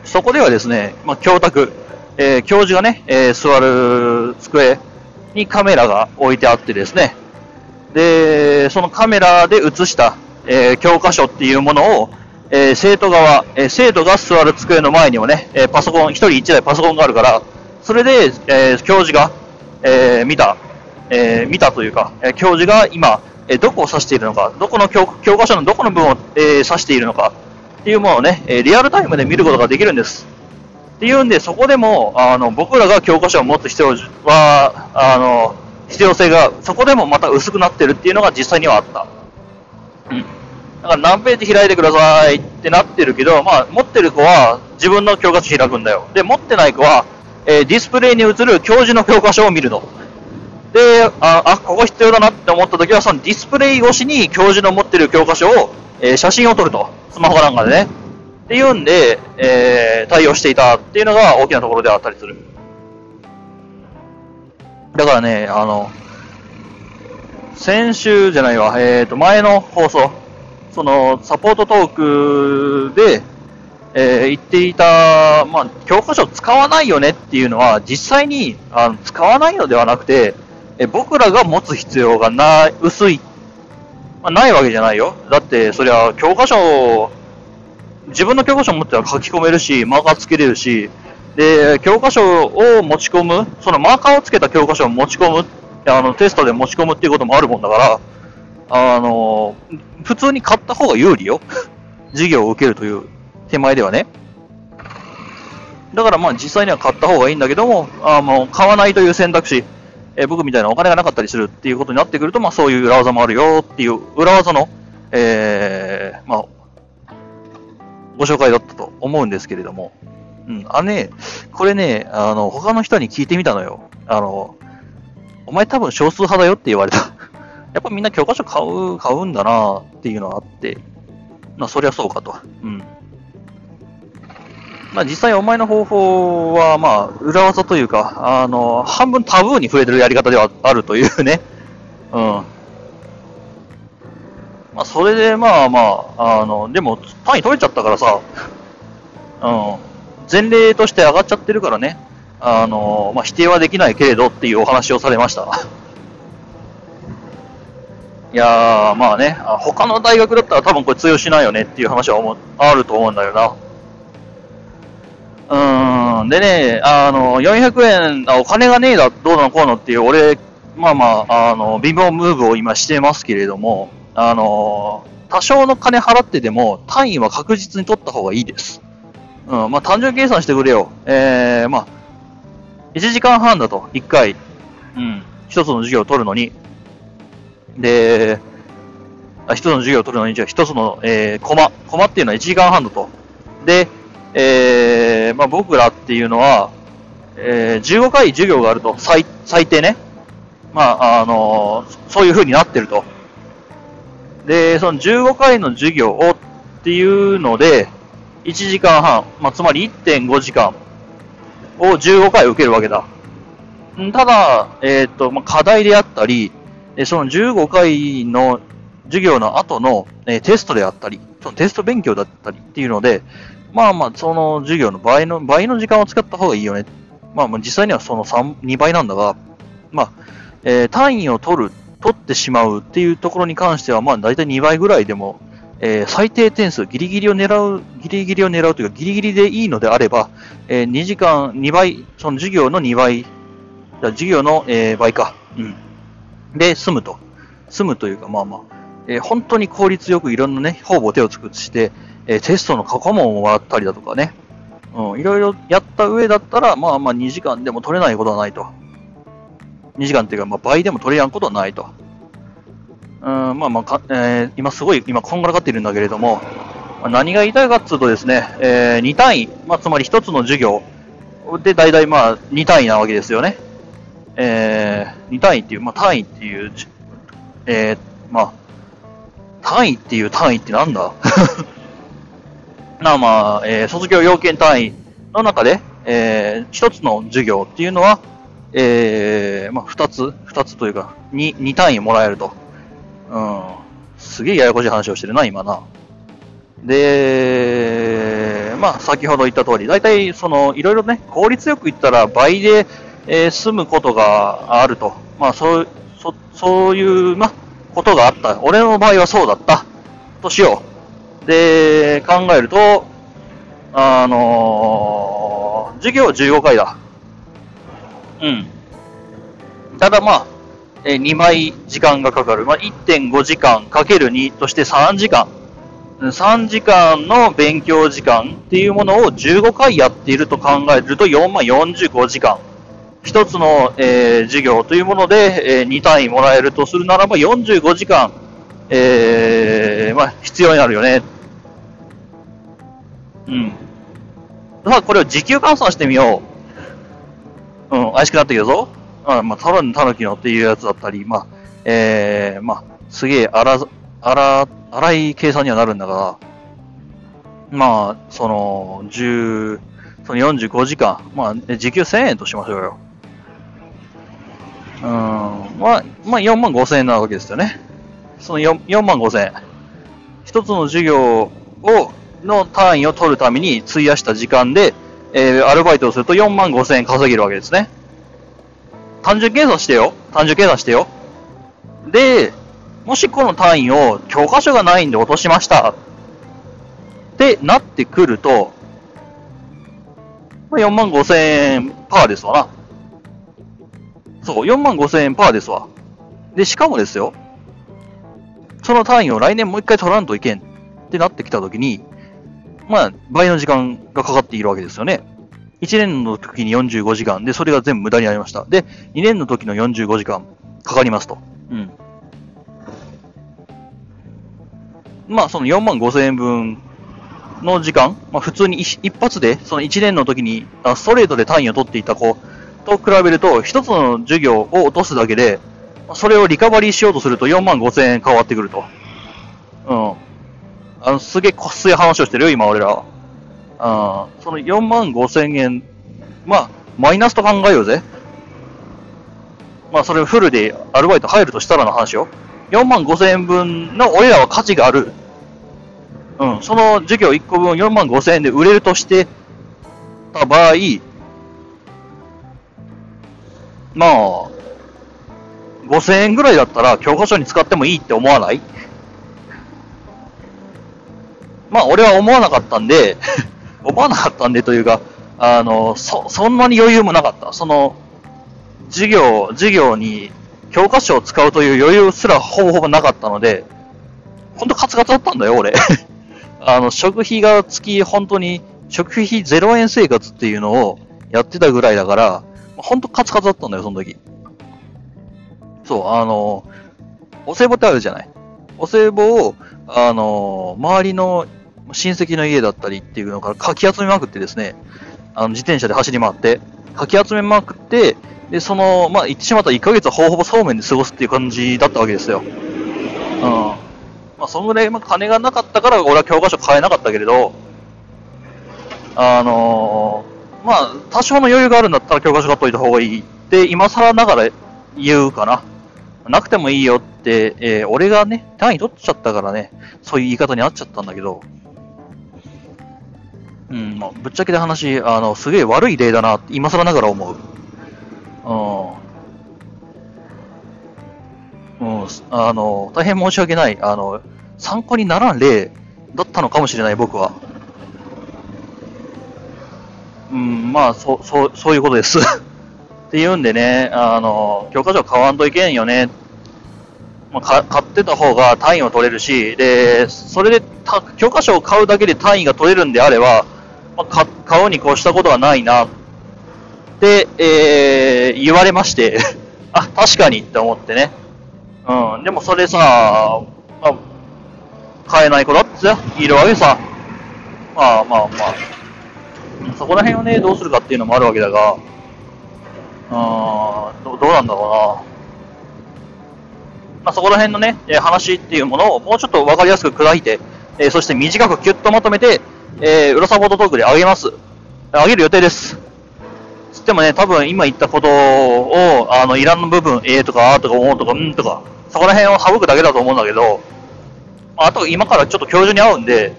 [0.08, 1.70] そこではですね、まあ、教託、
[2.16, 4.78] えー教授がね、え座る机
[5.34, 7.14] にカメラが置いてあってですね、
[7.92, 12.10] で、そのカメラで映した、え教科書っていうものを、
[12.50, 17.42] え生徒側、え生徒が座る机の前にもね、えパソコン、一人一台パソコンがあるから、
[17.82, 19.30] それで、え教授が、
[19.82, 20.56] え見た、
[21.10, 27.32] え見たというか、え教授が今、えどこを指しているのか、どこの教科書のどこの部分を、えー指しているのか
[27.88, 30.26] っていうものをね、えリアルタイムで見ることができるんです。
[30.96, 35.54] っていうんで、そこでも、あの、僕らが教科書を持つ必要は、あの、
[35.88, 39.06] 必要性が、そこでもまた薄くなってるっていうのが実際にはあった。
[40.10, 40.20] うん。
[40.82, 46.08] だから何ページ開いてくださいってなってるけど、まあ、持ってる子は自分の教科書開くんだよ。
[46.12, 47.06] で、持ってない子は、
[47.46, 49.82] えーディスプレイに映る教授の教科書を見るの。
[50.74, 56.88] で、あ、あここ必要だなって思った時は、そのディスプレイ越しに教授の持ってる教科書を、えー写真を撮ると。
[57.10, 57.86] スマホなんかでね。
[58.44, 62.36] っていうんで、えー対応していたっていうのが大きなところであったりする。
[64.96, 65.90] だからね、あの、
[67.54, 70.10] 先週じゃないわ、えっ、と、前の放送、
[70.72, 73.22] その、サポートトークで、
[73.94, 80.34] えー言っていた、まあ、教科書使わないよねっていうのは、実際にあの使わないのではなくて、
[80.78, 83.20] え僕らが持つ必要がな、薄い、
[84.22, 85.14] まあ、ないわけじゃないよ。
[85.30, 87.10] だって、そりゃ、教科書を、
[88.08, 90.90] 自分の教科書を持っては書き込めるし、マーカーつけれるし、
[91.36, 95.44] で、教科書を持ち込む、そのマーカーをつけた教科書を持ち込む、
[95.86, 98.00] あの、テストで持ち込むっていうこともあるもんだから、
[98.70, 99.54] あの、
[100.02, 101.40] 普通に買った方が有利よ。
[102.12, 103.02] 授業を受けるという
[103.48, 104.06] 手前ではね。
[105.94, 109.64] だからまあ実際には買った方がいいんだけども、あもう買わないという選択肢、
[110.20, 114.68] え僕みたいなお金がなかったりするっていうことになってくると、まあそういう裏技もあるよっていう裏技の、
[115.12, 116.44] えー、まあ、
[118.16, 119.92] ご紹介だったと思うんですけれども、
[120.48, 121.10] うん、あのね、
[121.52, 123.88] これね、あの、他の人に聞いてみたのよ。
[124.08, 124.56] あの、
[125.46, 126.98] お前多分少数派だよって言われた。
[127.72, 130.78] やっぱみんな教科書買う、買うんだなっていうのがあって、
[131.56, 132.34] まあそりゃそうかと。
[132.64, 132.82] うん。
[134.92, 141.40] まあ実際お前の方法は、まあ裏技というか、あの、半分タブーに触れてるやり方ではあるというね。
[142.12, 142.20] うん。
[144.74, 145.80] まあそれでまあま
[146.16, 148.20] あ、あの、でも単位取れちゃったからさ、
[149.42, 149.76] うん。
[150.30, 151.98] 前例として上がっちゃってるからね。
[152.40, 155.48] あの、まあ否定はできないけれどっていうお話をされました。
[158.32, 163.67] いやー、まあね、他の大学だったら多分これ通用しないよねっていう話はあると思うんだよな。
[165.50, 170.38] うん、でね、あの、400円、あお金がねえだ、どうなのこうのっていう、俺、
[170.76, 178.82] まあまあ、あの、微妙ムーブを今してますけれども、あの、多少の金払ってでも、単位は確実に取った方がいいです。
[179.46, 180.90] うん、まあ単純計算してくれよ。
[181.06, 181.86] えー、まあ、
[182.94, 184.36] 1時間半だと、1回、
[184.96, 186.52] うん、一つの授業を取るのに、
[187.78, 188.38] で、
[189.46, 193.08] あ一つの授業を取るのに、じゃあ一つの、えー、コマ、コマっていうのは1時間半だと。
[193.64, 193.88] で、
[194.40, 196.70] えー、まあ僕らっていうのは、
[197.36, 199.96] えー、15回授業があると、最、最低ね。
[200.72, 203.02] まあ、あのそういう風になってると。
[204.46, 206.36] で、その15回の授業をっ
[206.84, 207.88] ていうので、
[208.44, 210.72] 1時間半、まあ、つまり1.5時間
[211.80, 213.04] を15回受けるわけだ。
[214.12, 216.52] ただ、えっ、と、まあ、課題であったり、
[217.04, 218.60] その15回の
[219.06, 223.22] 授業の後の、えテストであったり、そのテスト勉強だったりっていうので、
[223.72, 226.84] まあまあ、その授業の倍の、倍の時間を使った方がいいよね。
[227.34, 229.36] まあまあ、実際にはその3、2倍なんだが、
[229.90, 230.12] まあ、
[230.64, 235.40] えー単位を取る、取ってしまうっていうところに関しては、まあ、大体2倍ぐらいでも、
[235.80, 240.30] えー最低点数、ギリギリを狙う、ギリギリを狙うというか、ギリギリでいいのであれば、
[240.68, 243.26] えー2時間、2倍、その授業の2倍、
[244.00, 245.34] 授業の、えー倍か。
[245.56, 245.74] うん。
[246.56, 247.18] で、済むと。
[247.68, 248.60] 済むというか、まあまあ、
[249.06, 251.92] えー本当に効率よくいろんなね、方々手を尽くして、
[252.28, 254.34] えテストの過去問をもらったりだとかね、
[254.94, 258.66] うん、いろいろやった上だったら、まあまあ2時間でも取れないことはないと。
[259.96, 261.88] 2時間っていうか、まあ倍でも取れやんことはないと。
[263.22, 266.36] うん、まあまあか、えー今すごい、今こんがらがっているんだけれども、
[267.00, 270.82] まあ何が言いたいかっつうとですね、え2単位、まあつまり1つの授業
[271.62, 273.56] で大体まあ2単位なわけですよね。
[274.36, 276.72] えー、2単位っていう、まあ単位っていう、
[277.64, 277.98] えー、
[278.30, 278.52] まあ、
[279.62, 281.12] 単位っていう単位ってなんだ？
[283.00, 284.92] まあまあ、えー卒業要件単位
[285.32, 288.18] の中で、えー一つの授業っていうのは、
[288.72, 292.52] えーまあ、二つ、二つというか、二、二単位もらえると。
[293.30, 293.62] うん。
[294.18, 295.80] すげえややこしい話をしてるな、今な。
[296.82, 302.86] で、まあ、先ほど言った通り、大体、その、いろいろね、効率よく言ったら倍で、
[303.26, 305.12] えー済むことがあると。
[305.38, 305.88] まあ、そう、
[306.18, 307.52] そ、そういう、まあ、
[307.94, 308.60] ことがあった。
[308.62, 309.84] 俺の場合はそうだった。
[310.42, 310.87] としよう。
[311.48, 313.04] で、考えると、
[313.92, 315.38] あのー
[315.98, 316.96] 授業15回だ。
[318.40, 318.66] うん。
[319.98, 320.46] ただまあ、
[321.04, 322.64] え2枚時間がかかる。
[322.64, 325.48] まあ、1.5時間かける2として3時間。
[326.20, 332.58] 3時間の勉強時間っていうものを15回やっていると考えると4万45時間。
[333.22, 338.32] 一つの、えー、授業というもので、えー、2単位もらえるとするならば45時間、
[338.88, 341.22] えー、まあ、必要になるよね。
[343.48, 343.72] うん。
[344.84, 346.42] さあ、これを時給換算してみよ
[347.90, 347.96] う。
[347.96, 348.88] うん、怪しくなってきたぞ。
[349.24, 351.46] あまあ、ただのたぬきのっていうやつだったり、まあ、
[351.84, 353.78] えー、まあ、すげえ荒、
[354.20, 356.38] 荒、荒い計算にはなるんだが、
[357.70, 359.80] まあ、その、10、
[360.24, 362.98] その45時間、まあ、時給1000円としましょうよ。
[365.02, 367.80] うん、まあ、まあ、4万5千円なわけですよね。
[368.40, 369.52] その 4, 4万5千円。
[370.44, 371.50] 一つの授業
[371.82, 372.12] を、
[372.44, 374.94] の単位を取るために費やした時間で、
[375.32, 377.88] えー、アルバイトをすると4万5千円稼げるわけですね。
[379.22, 380.14] 単純計算してよ。
[380.32, 381.06] 単純計算してよ。
[382.06, 382.52] で、
[383.04, 385.90] もしこの単位を教科書がないんで落としました。
[385.90, 385.94] っ
[387.36, 388.72] てなってくると、
[390.70, 392.68] 4万5千円パーですわな。
[394.42, 395.88] そう、4万5千円パーですわ。
[396.54, 397.32] で、しかもですよ、
[398.82, 400.62] その単位を来年もう一回取らんといけんっ
[401.10, 402.02] てなってきたときに、
[402.88, 405.20] まあ、倍の時間がかかっているわけですよね。
[405.80, 408.64] 1年の時に45時間で、それが全部無駄になりました。
[408.64, 408.82] で、
[409.14, 410.44] 2年の時の45時間
[410.82, 411.38] かかりますと。
[411.70, 411.90] うん。
[415.28, 416.78] まあ、その4万5千円分
[417.62, 422.38] の時間、まあ、普通に一発で、その1年の時にあストレートで単位を取っていた子
[422.86, 425.60] と比べると、一つの授業を落とすだけで、
[426.14, 428.84] それをリカバリーしようとすると4万5千円変わってくると。
[429.86, 430.27] うん。
[431.08, 433.02] あの、すげえこっすい話をしてるよ、今俺ら。
[433.78, 435.82] あその4万5千円、
[436.44, 438.02] まあ、マイナスと考えようぜ。
[439.90, 442.28] まあ、それフルでアルバイト入るとしたらの話よ。
[442.72, 445.12] 4万5千円分の俺らは価値がある。
[446.40, 449.26] うん、その授業1個分4万5千円で売れるとして
[450.34, 450.74] た場合、
[453.94, 454.50] まあ、
[455.86, 458.60] 5千円ぐらいだったら教科書に使ってもいいって思わない？
[461.70, 463.16] まあ、俺は思わなかったんで
[463.84, 465.00] 思わなかったんでというか、
[465.38, 467.52] あの、そ、そんなに余裕もなかった。
[467.52, 467.94] その、
[468.90, 470.30] 授業、授業に
[470.70, 473.64] 教科書を使うという余裕すらほぼほぼなかったので、
[474.56, 475.72] ほんとカツカツだったんだよ、俺。
[476.60, 480.98] あの、食費が月、本当に、食費0円生活っていうのを
[481.30, 482.42] やってたぐらいだから、
[482.76, 484.16] ほんとカツカツだったんだよ、その時。
[485.84, 486.64] そう、あの、
[487.46, 488.28] お歳暮ってあるじゃない。
[488.76, 489.54] お歳暮を、
[489.86, 491.46] あの、周りの
[491.92, 494.74] 親戚の家だったりっていうのからかき集めまくってですね、
[495.34, 496.60] あの自転車で走り回って、
[496.94, 498.16] かき集めまくって、
[498.50, 502.42] で、その、まあ、言ってしまった1ヶ月はほぼほぼそうめんで過ごすっていう感じだったわけですよ。
[502.42, 503.42] うん。
[503.42, 507.52] まあ、そのぐらい、まあ、金がなかったから俺は教科書買えなかったけれど、
[509.16, 514.48] あのー、まあ、多少の余裕があるんだったら教科書買っといた方がいいって、今更ながら
[514.96, 515.62] 言うかな。
[516.28, 519.72] なくてもいいよって、えー、俺がね、単位取っちゃったからね、
[520.02, 521.42] そういう言い方になっちゃったんだけど、
[523.70, 527.36] うん、まあ、ぶっちゃけで話、あの、すげえ悪い例だな今更ながら思う。
[531.80, 532.00] うん。
[532.02, 533.78] うん、あの、大変申し訳ない。
[533.80, 534.22] あの、
[534.56, 535.70] 参考にならん例
[536.14, 537.32] だったのかもしれない、僕は。
[540.32, 542.18] うん、まあ、そう、そう、そういうことです。
[543.08, 546.08] っていうんでね、あの、教科書買わんといけんよね。
[547.32, 550.62] まあ、か買ってた方が単位を取れるし、で、それで
[551.16, 553.44] 教科書を買うだけで単位が取れるんであれば、
[553.98, 555.88] まあ、買うに越したことはないな、っ
[557.00, 559.18] て、えー、言われまして
[559.72, 561.10] あ、確かにって思ってね。
[561.88, 563.40] うん、でもそれさ、
[563.80, 563.94] まあ、
[565.06, 566.76] 買えない子だっているわけさ。
[567.74, 568.54] まあまあまあ。
[569.76, 571.74] そこら辺をね、どうするかっていうのもあるわけだが、
[573.10, 575.08] うんど、どうなんだろうな。
[577.04, 580.40] まあ、そこら辺のね、話っていうものをもうちょっとわかりやすく砕いて、
[580.78, 582.40] えー、そして短くキュッとまとめて、
[582.80, 584.32] えー、裏サポートトークであげます。
[584.92, 585.76] あげる予定です。
[586.72, 593.60] つってもね、多分今言ったことを、あの、いらんの部分、えーとか、あーとか、おーとか、んとか、そこら辺を省くだけだと思うんだけど、
[594.56, 596.34] あと今からちょっと教授に会うんで、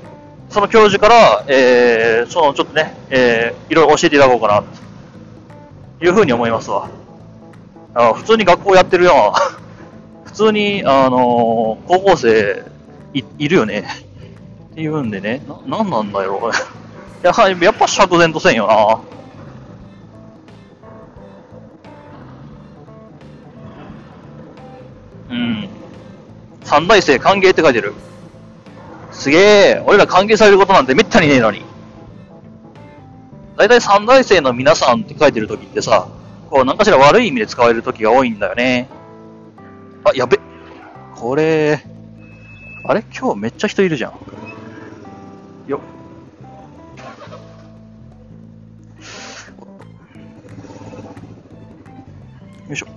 [0.49, 4.63] その教授から、えー、そのちょっとね、えー、いろいろ教えていただこうかな、
[5.99, 6.89] というふうに思いますわ。
[7.93, 9.59] あ普通に学校やってるような。
[10.25, 12.63] 普通に、あのー、高校生
[13.13, 14.08] い、いるよね。
[14.79, 16.39] っていうんでね、な、なんなんだよ、
[17.21, 18.99] やはり、やっぱ釈然とせんよな。
[25.35, 25.69] うん
[26.63, 27.93] 三大生歓迎って書いてる。
[29.11, 31.65] すげえ、俺ら歓迎されることなんてめったにねえのに。
[33.57, 36.07] だいたい三大生の皆さんって書いてるときってさ、
[36.49, 38.87] こう、何かしら悪い意味で使われるときが多いんだよね。
[40.05, 40.39] あ、やべ。
[41.17, 41.83] これ、
[42.85, 43.03] あれ？
[43.13, 44.38] 今日めっちゃ人いるじゃん。
[52.69, 52.85] よいしょ。
[52.85, 52.93] よ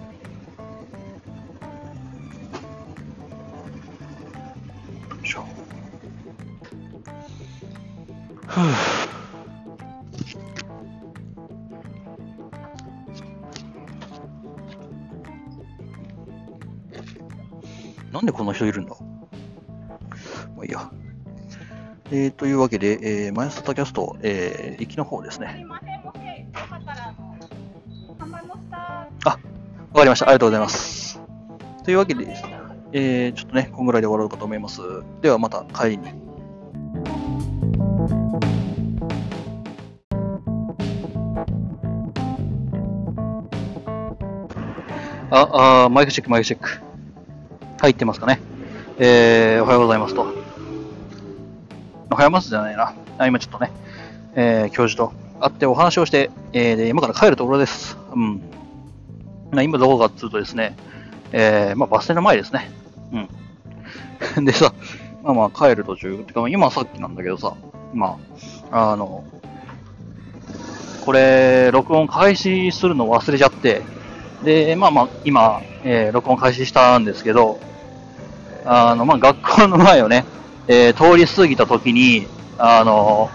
[5.25, 5.45] いしょ。
[8.47, 8.65] ふぅ。
[18.13, 18.95] なんでこんな人いるんだ？
[20.55, 20.91] まあいいや。
[22.11, 25.65] えー、というわけで、えー、マイスタキャスト、えー、行きの方ですね。
[29.93, 30.27] わかりました。
[30.27, 31.21] ありがとうございます。
[31.85, 32.59] というわけでですね、
[32.93, 34.81] えー、ちょっとね、こんぐらいで終わろうかと思います。
[35.21, 36.15] ではまた帰りに。
[45.31, 46.81] あ、あマイクチェック、マイクチェック。
[47.79, 48.41] 入ってますかね。
[48.99, 50.23] えー、おはようございますと。
[50.23, 50.43] おはよう
[52.09, 52.95] ございますじゃないな。
[53.19, 53.71] あ今ちょっとね、
[54.37, 57.99] えー、教授と会ってお話をして、えー、今から帰るところです。
[58.15, 58.41] うん。
[59.61, 60.77] 今どこかっつうとですね、
[61.33, 62.71] えー、まあバス停の前ですね。
[64.37, 64.45] うん。
[64.47, 64.73] でさ、
[65.23, 67.55] まあまあ帰る途中、てか今さっきなんだけどさ、
[67.93, 68.17] ま
[68.71, 69.25] あ、あの、
[71.05, 73.83] これ、録音開始するの忘れちゃって、
[74.43, 77.61] で、まあまあ今、えー録音開始したんですけど、
[78.65, 80.25] あの、まあ学校の前をね、
[80.69, 82.27] えー通り過ぎた時に、
[82.57, 83.31] あの、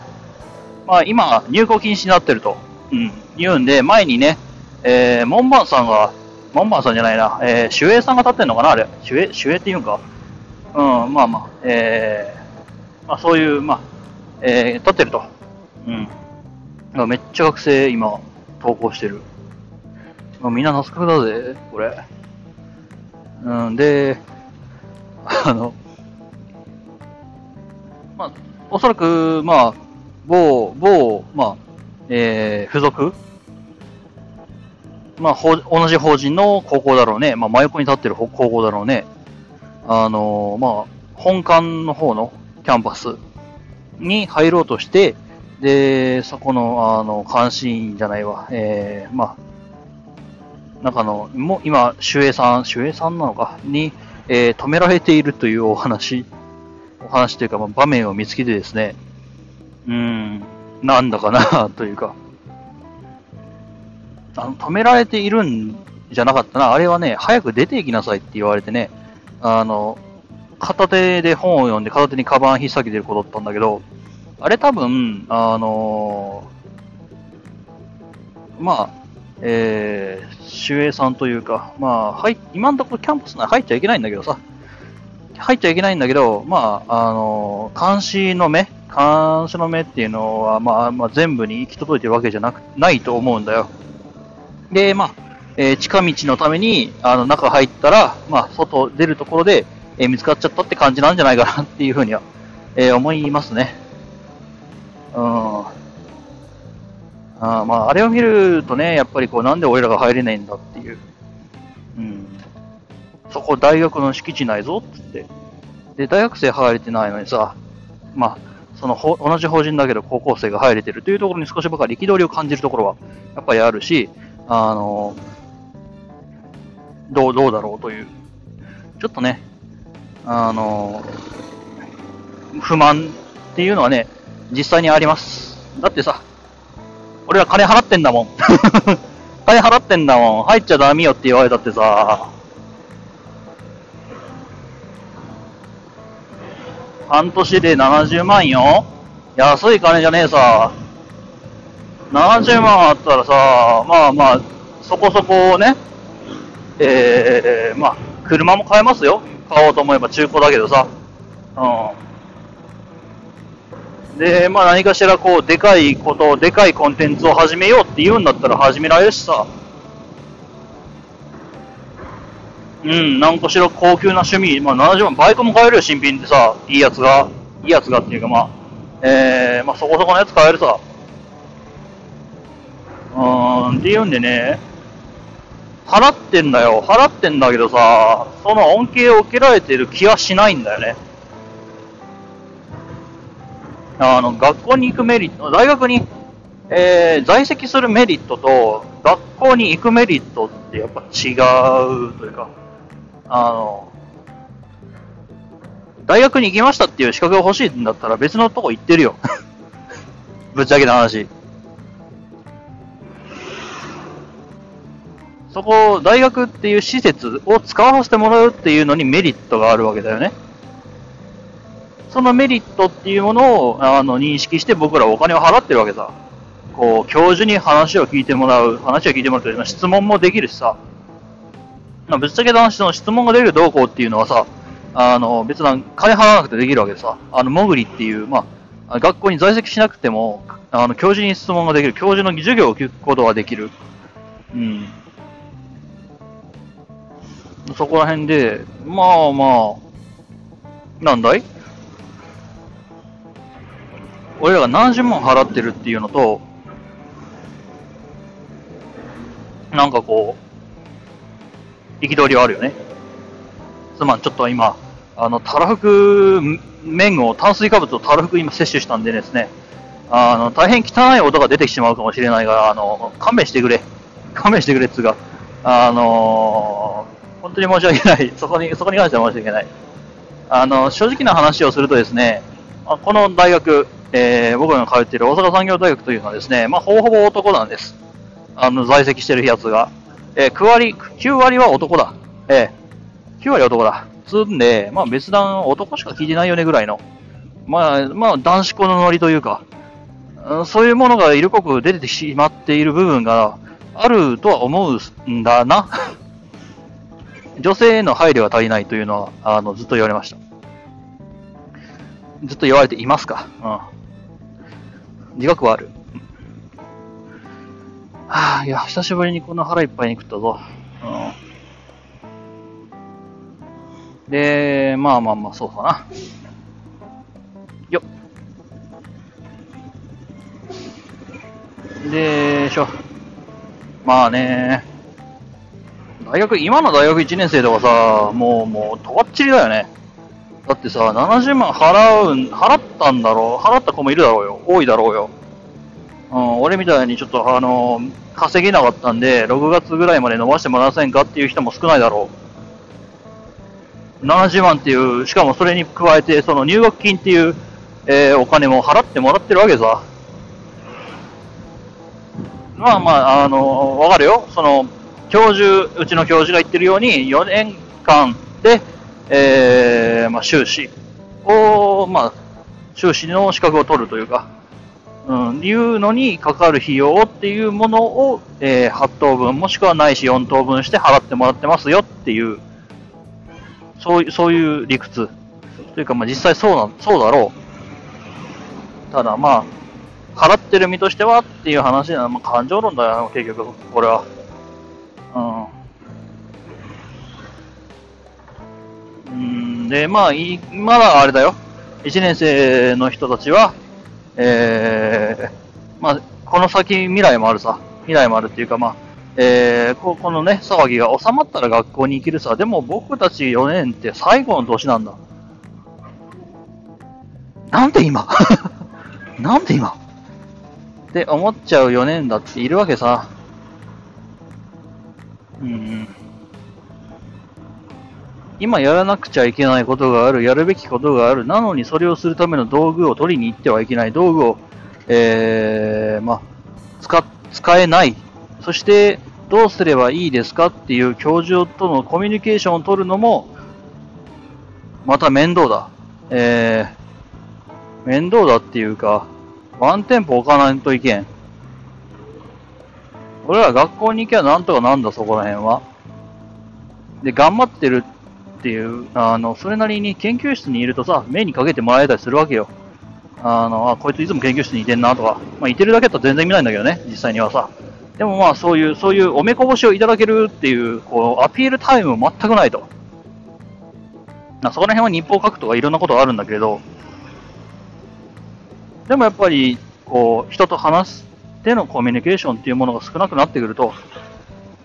[0.87, 2.57] まあ今、入校禁止になってると、
[2.91, 4.37] うん、言うんで、前にね、
[4.89, 6.13] えー、門番さんが、
[6.53, 8.87] 門番さんじゃないな、えー、守衛さんが立ってんのかなあれ。
[9.03, 9.99] 守衛、守衛っていうんか
[10.73, 13.79] うん、まあまあ、えー、まあそういう、まあ、
[14.41, 15.23] えー、立ってると。
[16.95, 17.09] うん。
[17.09, 18.21] めっちゃ学生今、
[18.61, 19.19] 登校してる。
[20.39, 22.01] まあ、みんな懐かだぜ、これ。
[23.43, 24.17] うん、で、
[25.43, 25.73] あの、
[28.17, 28.31] まあ、
[28.71, 29.73] おそらく、まあ、
[30.25, 31.55] 某、某、まあ、
[32.07, 33.26] えー、付属
[35.19, 37.35] まあ、ほ同じ法人の高校だろうね。
[37.35, 39.05] まあ、真横に立ってる高校だろうね。
[39.87, 42.31] あのまあ、本館の方の
[42.63, 43.15] キャンパス
[43.99, 45.15] に入ろうとして、
[45.61, 48.47] で、そこの、あの、監視員じゃないわ。
[48.51, 53.57] えー、まあ、中の、もう今、守衛さん、守衛さんなのか？
[53.63, 53.91] に、
[54.27, 56.25] えー止められているというお話、
[57.03, 58.93] お話というか、まあ、場面を見つけてですね、
[59.87, 60.43] うん、
[60.83, 62.13] なんだかな、というか、
[64.37, 65.75] あの、止められているん
[66.11, 66.71] じゃなかったな。
[66.71, 68.89] あれはね、早く出て行きなさいって言われてね、
[69.41, 69.97] あの、
[70.59, 73.81] 片手で本を読んで片手にカバン引っ提げてる子だったんだけど、
[74.39, 76.47] あれ多分、あの
[78.59, 78.89] まあ、
[79.41, 84.37] えー、守衛さんというか、まあ、はい、今のところキャンパス内入っちゃいけないんだけどさ、
[85.37, 93.69] 入っちゃいけないんだけど、まあ、あの監視の目監視の目っていうのは、まあ、まあ、全部に行き届いてるわけじゃなく、ないと思うんだよ。
[94.71, 95.11] で、まあ、
[95.57, 99.65] えー近道のために、あの、中入ったら、まあ、外出るところで、
[99.97, 102.21] えー見つかっちゃったって感じなんじゃないかなっていうふうには、
[102.75, 103.75] えー思いますね。
[105.15, 105.59] うん。
[107.39, 110.97] あーまあ、あれを見るとね、やっぱりこう、なんで俺らが入れないんだっていう。
[111.97, 112.27] うん。
[113.31, 115.25] そこ大学の敷地内ぞっつって。
[115.97, 117.55] で、大学生入れてないのにさ、
[118.15, 118.37] まあ、
[118.79, 122.95] その同じ法人だけど高校生が入れてるというところに少しばかり憤りを感じるところは、
[123.35, 124.09] やっぱりあるし、
[124.47, 125.15] あの、
[127.11, 128.07] どう、どうだろうという。
[128.99, 129.41] ちょっとね、
[130.25, 131.03] あの、
[132.61, 133.09] 不満
[133.53, 134.07] っていうのはね、
[134.51, 135.57] 実際にあります。
[135.79, 136.21] だってさ、
[137.27, 138.27] 俺ら金払ってんだもん。
[139.45, 140.43] 金払ってんだもん。
[140.45, 142.29] 入っちゃダメよって言われたってさ、
[147.09, 148.85] 半年で70万よ。
[149.35, 150.71] 安い金じゃねえさ。
[152.11, 154.41] 70万あったらさ、まあまあ、
[154.81, 155.75] そこそこね、
[156.79, 159.21] えー、まあ、車も買えますよ。
[159.49, 160.87] 買おうと思えば中古だけどさ。
[161.57, 164.19] うん。
[164.19, 169.45] で、まあ何かしらこう、でかいこと、でかいコンテンツを始めようって言うんだったら始められるしさ。
[172.83, 177.27] うん、なんかしら高級な趣味、まあ70万、バイクも買えるよ、新品でさ、いいやつが。
[177.63, 178.49] いいやつがっていうかまあ、
[179.01, 180.77] えー、まあそこそこのやつ買えるさ。
[183.81, 184.59] ていうんでね、
[185.87, 186.83] 払ってんだよ。
[186.85, 190.95] 払ってんだけどさ、その恩恵を受けられてる気はしないんだよね。
[193.99, 196.05] あの、学校に行くメリット、大学に、
[196.69, 202.49] えー、在籍するメリットと、学校に行くメリットってやっぱ違うというか、
[203.29, 203.91] あの、
[206.05, 209.15] 大学に行きましたっていう資格が欲しいんだったら別のとこ行ってるよ。
[210.53, 211.27] ぶっちゃけた話。
[215.57, 220.31] そこ、大学っていう施設を使わせてもらうっていうのにメリットがあるわけだよね。
[222.11, 226.11] そのメリットっていうものをあの認識して僕らお金を払ってるわけさ。
[226.75, 230.77] こう、教授に話を聞いてもらう、話を聞いてもらうという質問もできるしさ。
[232.07, 234.45] ぶっちゃけた話の質問が出るどうこうっていうのはさ、
[234.93, 238.45] あの、別な金払わなくてできるわけでさ、あの、もぐりっていう、ま
[238.89, 243.71] あ、学校に在籍しなくても、あの、教授に質問ができる、教授の授業を聞くことができる。
[244.53, 244.87] うん。
[247.75, 249.75] そこら辺で、まあま
[251.01, 251.43] あ、なんだい？
[254.39, 256.41] 俺らが何十万払ってるっていうのと、
[259.71, 260.35] なんかこ
[262.01, 262.73] う、憤りはあるよね。
[263.97, 264.75] つまりちょっと今、
[265.15, 266.41] あの、たらふく
[266.83, 269.49] 麺を、炭水化物をたらふく今摂取したんでですね、
[270.09, 273.81] あの、大変汚い音が出てしまうかもしれないが、あの、勘弁してくれ。
[274.33, 275.15] 勘弁してくれっつうか、
[275.63, 277.07] あの、
[277.47, 278.33] 本当に申し訳ない。
[278.35, 279.67] そこに、そこに関しては申し訳ない。
[280.49, 282.41] あの、正直な話をするとですね、
[282.85, 287.95] この大学、えー、僕が通っている大阪産業大学というのはですね、まあ、ほぼほぼ男なんです。
[288.55, 289.89] あの、在籍してるやつが。
[290.35, 292.13] えー、9割、9割は男だ。
[292.47, 294.05] えー、9割男だ。
[294.25, 296.99] つんで、まあ別段男しか聞いてないよねぐらいの。
[297.65, 299.61] まあ、まあ男子校のノリというか、
[300.65, 303.57] そういうものが色濃く出てしまっている部分が
[303.95, 305.87] あるとは思うんだな。
[307.59, 310.37] 女性への配慮が足りないというのは、あの、ずっと言われました。
[312.43, 313.47] ずっと言われていますか？
[313.63, 313.67] う
[315.35, 315.37] ん。
[315.37, 315.89] 自覚はある。
[318.27, 320.59] はあ、いや、久しぶりにこんな腹いっぱいに食ったぞ。
[324.27, 324.31] うん。
[324.31, 326.05] で、まあまあまあ、そうかな。
[327.89, 328.03] よ
[332.05, 332.11] っ。
[332.11, 332.87] でしょ。
[334.05, 334.83] まあね。
[336.31, 339.87] 大学、今の大学1年生とかさ、もう、もう、とばっちりだよね。
[340.67, 344.61] だってさ、70万払うん、払ったんだろう払った子もいるだろうよ。
[344.67, 345.29] 多いだろうよ。
[346.29, 348.01] うん、俺みたいにちょっと、あの、
[348.35, 352.29] 稼げなかったんで、6月ぐらいまで伸ばしてもらえませんかっていう人も少ないだろ
[354.21, 354.25] う。
[354.25, 357.55] 70万っていう、しかもそれに加えて、その入学金っていう、
[358.05, 360.03] えー、お金も払ってもらってるわけさ。
[362.75, 364.45] まあまあ、あのー、わかるよ。
[364.53, 364.85] その、
[365.29, 368.81] 教授、うちの教授が言ってるように、4年間で、
[369.29, 370.89] えー、まあ、修士
[371.43, 372.33] を、まあ、
[372.95, 374.47] 修士の資格を取るというか、
[375.27, 382.59] うん、いうのにかかる費用っていうものを、えー、8等分もしくはないし4等分して払ってもらってますよっていう、
[383.99, 385.29] そういう、そういう理屈。
[385.93, 387.51] というか、まあ、実際そうな、そうだろ
[389.09, 389.11] う。
[389.11, 389.65] ただ、ま
[390.35, 394.23] あ、払ってる身としてはっていう話な、まあ、感情論だよ、結局、これは。
[399.31, 399.89] うん。
[399.89, 401.55] で、まあ、いまだあれだよ。
[402.03, 403.73] 1年生の人たちは、
[404.35, 405.49] えー、
[406.01, 407.79] まあ、この先未来もあるさ。
[408.01, 408.95] 未来もあるっていうか、まあ、
[409.35, 412.55] えー、ここのね、騒ぎが収まったら学校に行けるさ。
[412.55, 415.13] でも僕たち4年って最後の年なんだ。
[417.71, 418.27] なんで今？
[419.39, 419.89] なんで今？
[421.09, 423.27] って思っちゃう4年だっているわけさ。
[425.61, 426.07] うん。
[428.59, 434.57] 今やらなくちゃいけないことがある、やるべきことがある、なのにそれをするための道具を取りに行ってはいけない、道具を、
[435.07, 436.41] えー、ま、
[437.01, 438.15] 使、使えない。
[438.61, 443.47] そして、どうすればいいですかっていう教授とのコミュニケーションを取るのも、
[445.05, 445.89] また面倒だ。
[446.29, 449.25] えー、面倒だっていうか、
[449.79, 451.25] ワンテンポ置かないといけん。
[453.47, 455.81] 俺ら学校に行けばなんとかなんだ、そこら辺は。
[457.23, 458.03] で、頑張ってる
[458.59, 462.67] っていう、あの、それなりに研究室にいるとさ、目にかけてもらえたりするわけよ。
[463.41, 465.39] あの、あ、こいついつも研究室にいてんなとか。
[465.59, 467.69] まあ、いてるだけだと全然見ないんだけどね、実際にはさ。
[468.17, 472.87] でもまあ、そういう、そういうおめこぼしをいただけるっていう、こう、アピールタイムも全くないと。
[474.61, 476.81] まあ、そこら辺は日報書くとかいろんなことがあるんだけど、
[479.07, 481.26] でもやっぱり、こう、人と話し
[481.67, 483.93] てのコミュニケーションっていうものが少なくなってくると、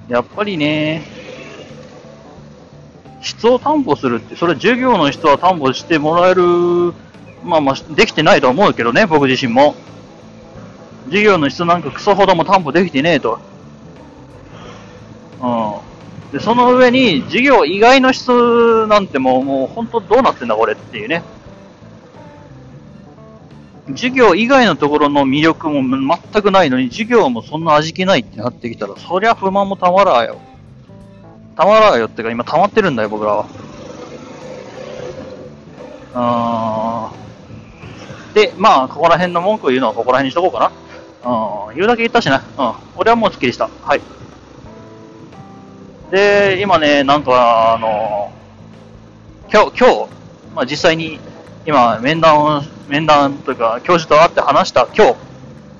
[0.08, 1.04] やっぱりね、
[3.20, 6.42] 質を担保するって、それ授業の質は担保してもらえる、
[7.44, 9.76] まあまあ、できてないと思うけどね、僕自身も。
[11.06, 13.38] 授業の質なんかクソほども担保できてねえと。
[15.40, 16.32] うん。
[16.32, 21.22] で、その上に、授業以外の質なんてもう、もう本当どうなってんだこれっていうね。
[23.88, 25.82] 授業以外のところの魅力も
[26.32, 30.38] 全くないのに、授業もそんな味気ないってなってきたら、そりゃ不満もたまらんよ。
[31.56, 33.46] たまらんよってか、今溜まってるんだよ、僕らは。
[36.14, 40.72] あーで、まあ、ここら辺の文句を言うのはここら辺にしとこうか
[41.24, 41.68] な。
[41.68, 42.42] うん、言うだけ言ったしな。
[42.58, 43.68] うん、俺はもうスッキリした。
[43.82, 44.00] はい。
[46.10, 48.32] で、今ね、なんか、あの
[49.52, 50.08] 今日、今日、
[50.54, 51.18] まあ実際に、
[51.66, 52.62] 今、面談を、
[52.92, 55.16] 面談というか、教授と会って話した今日、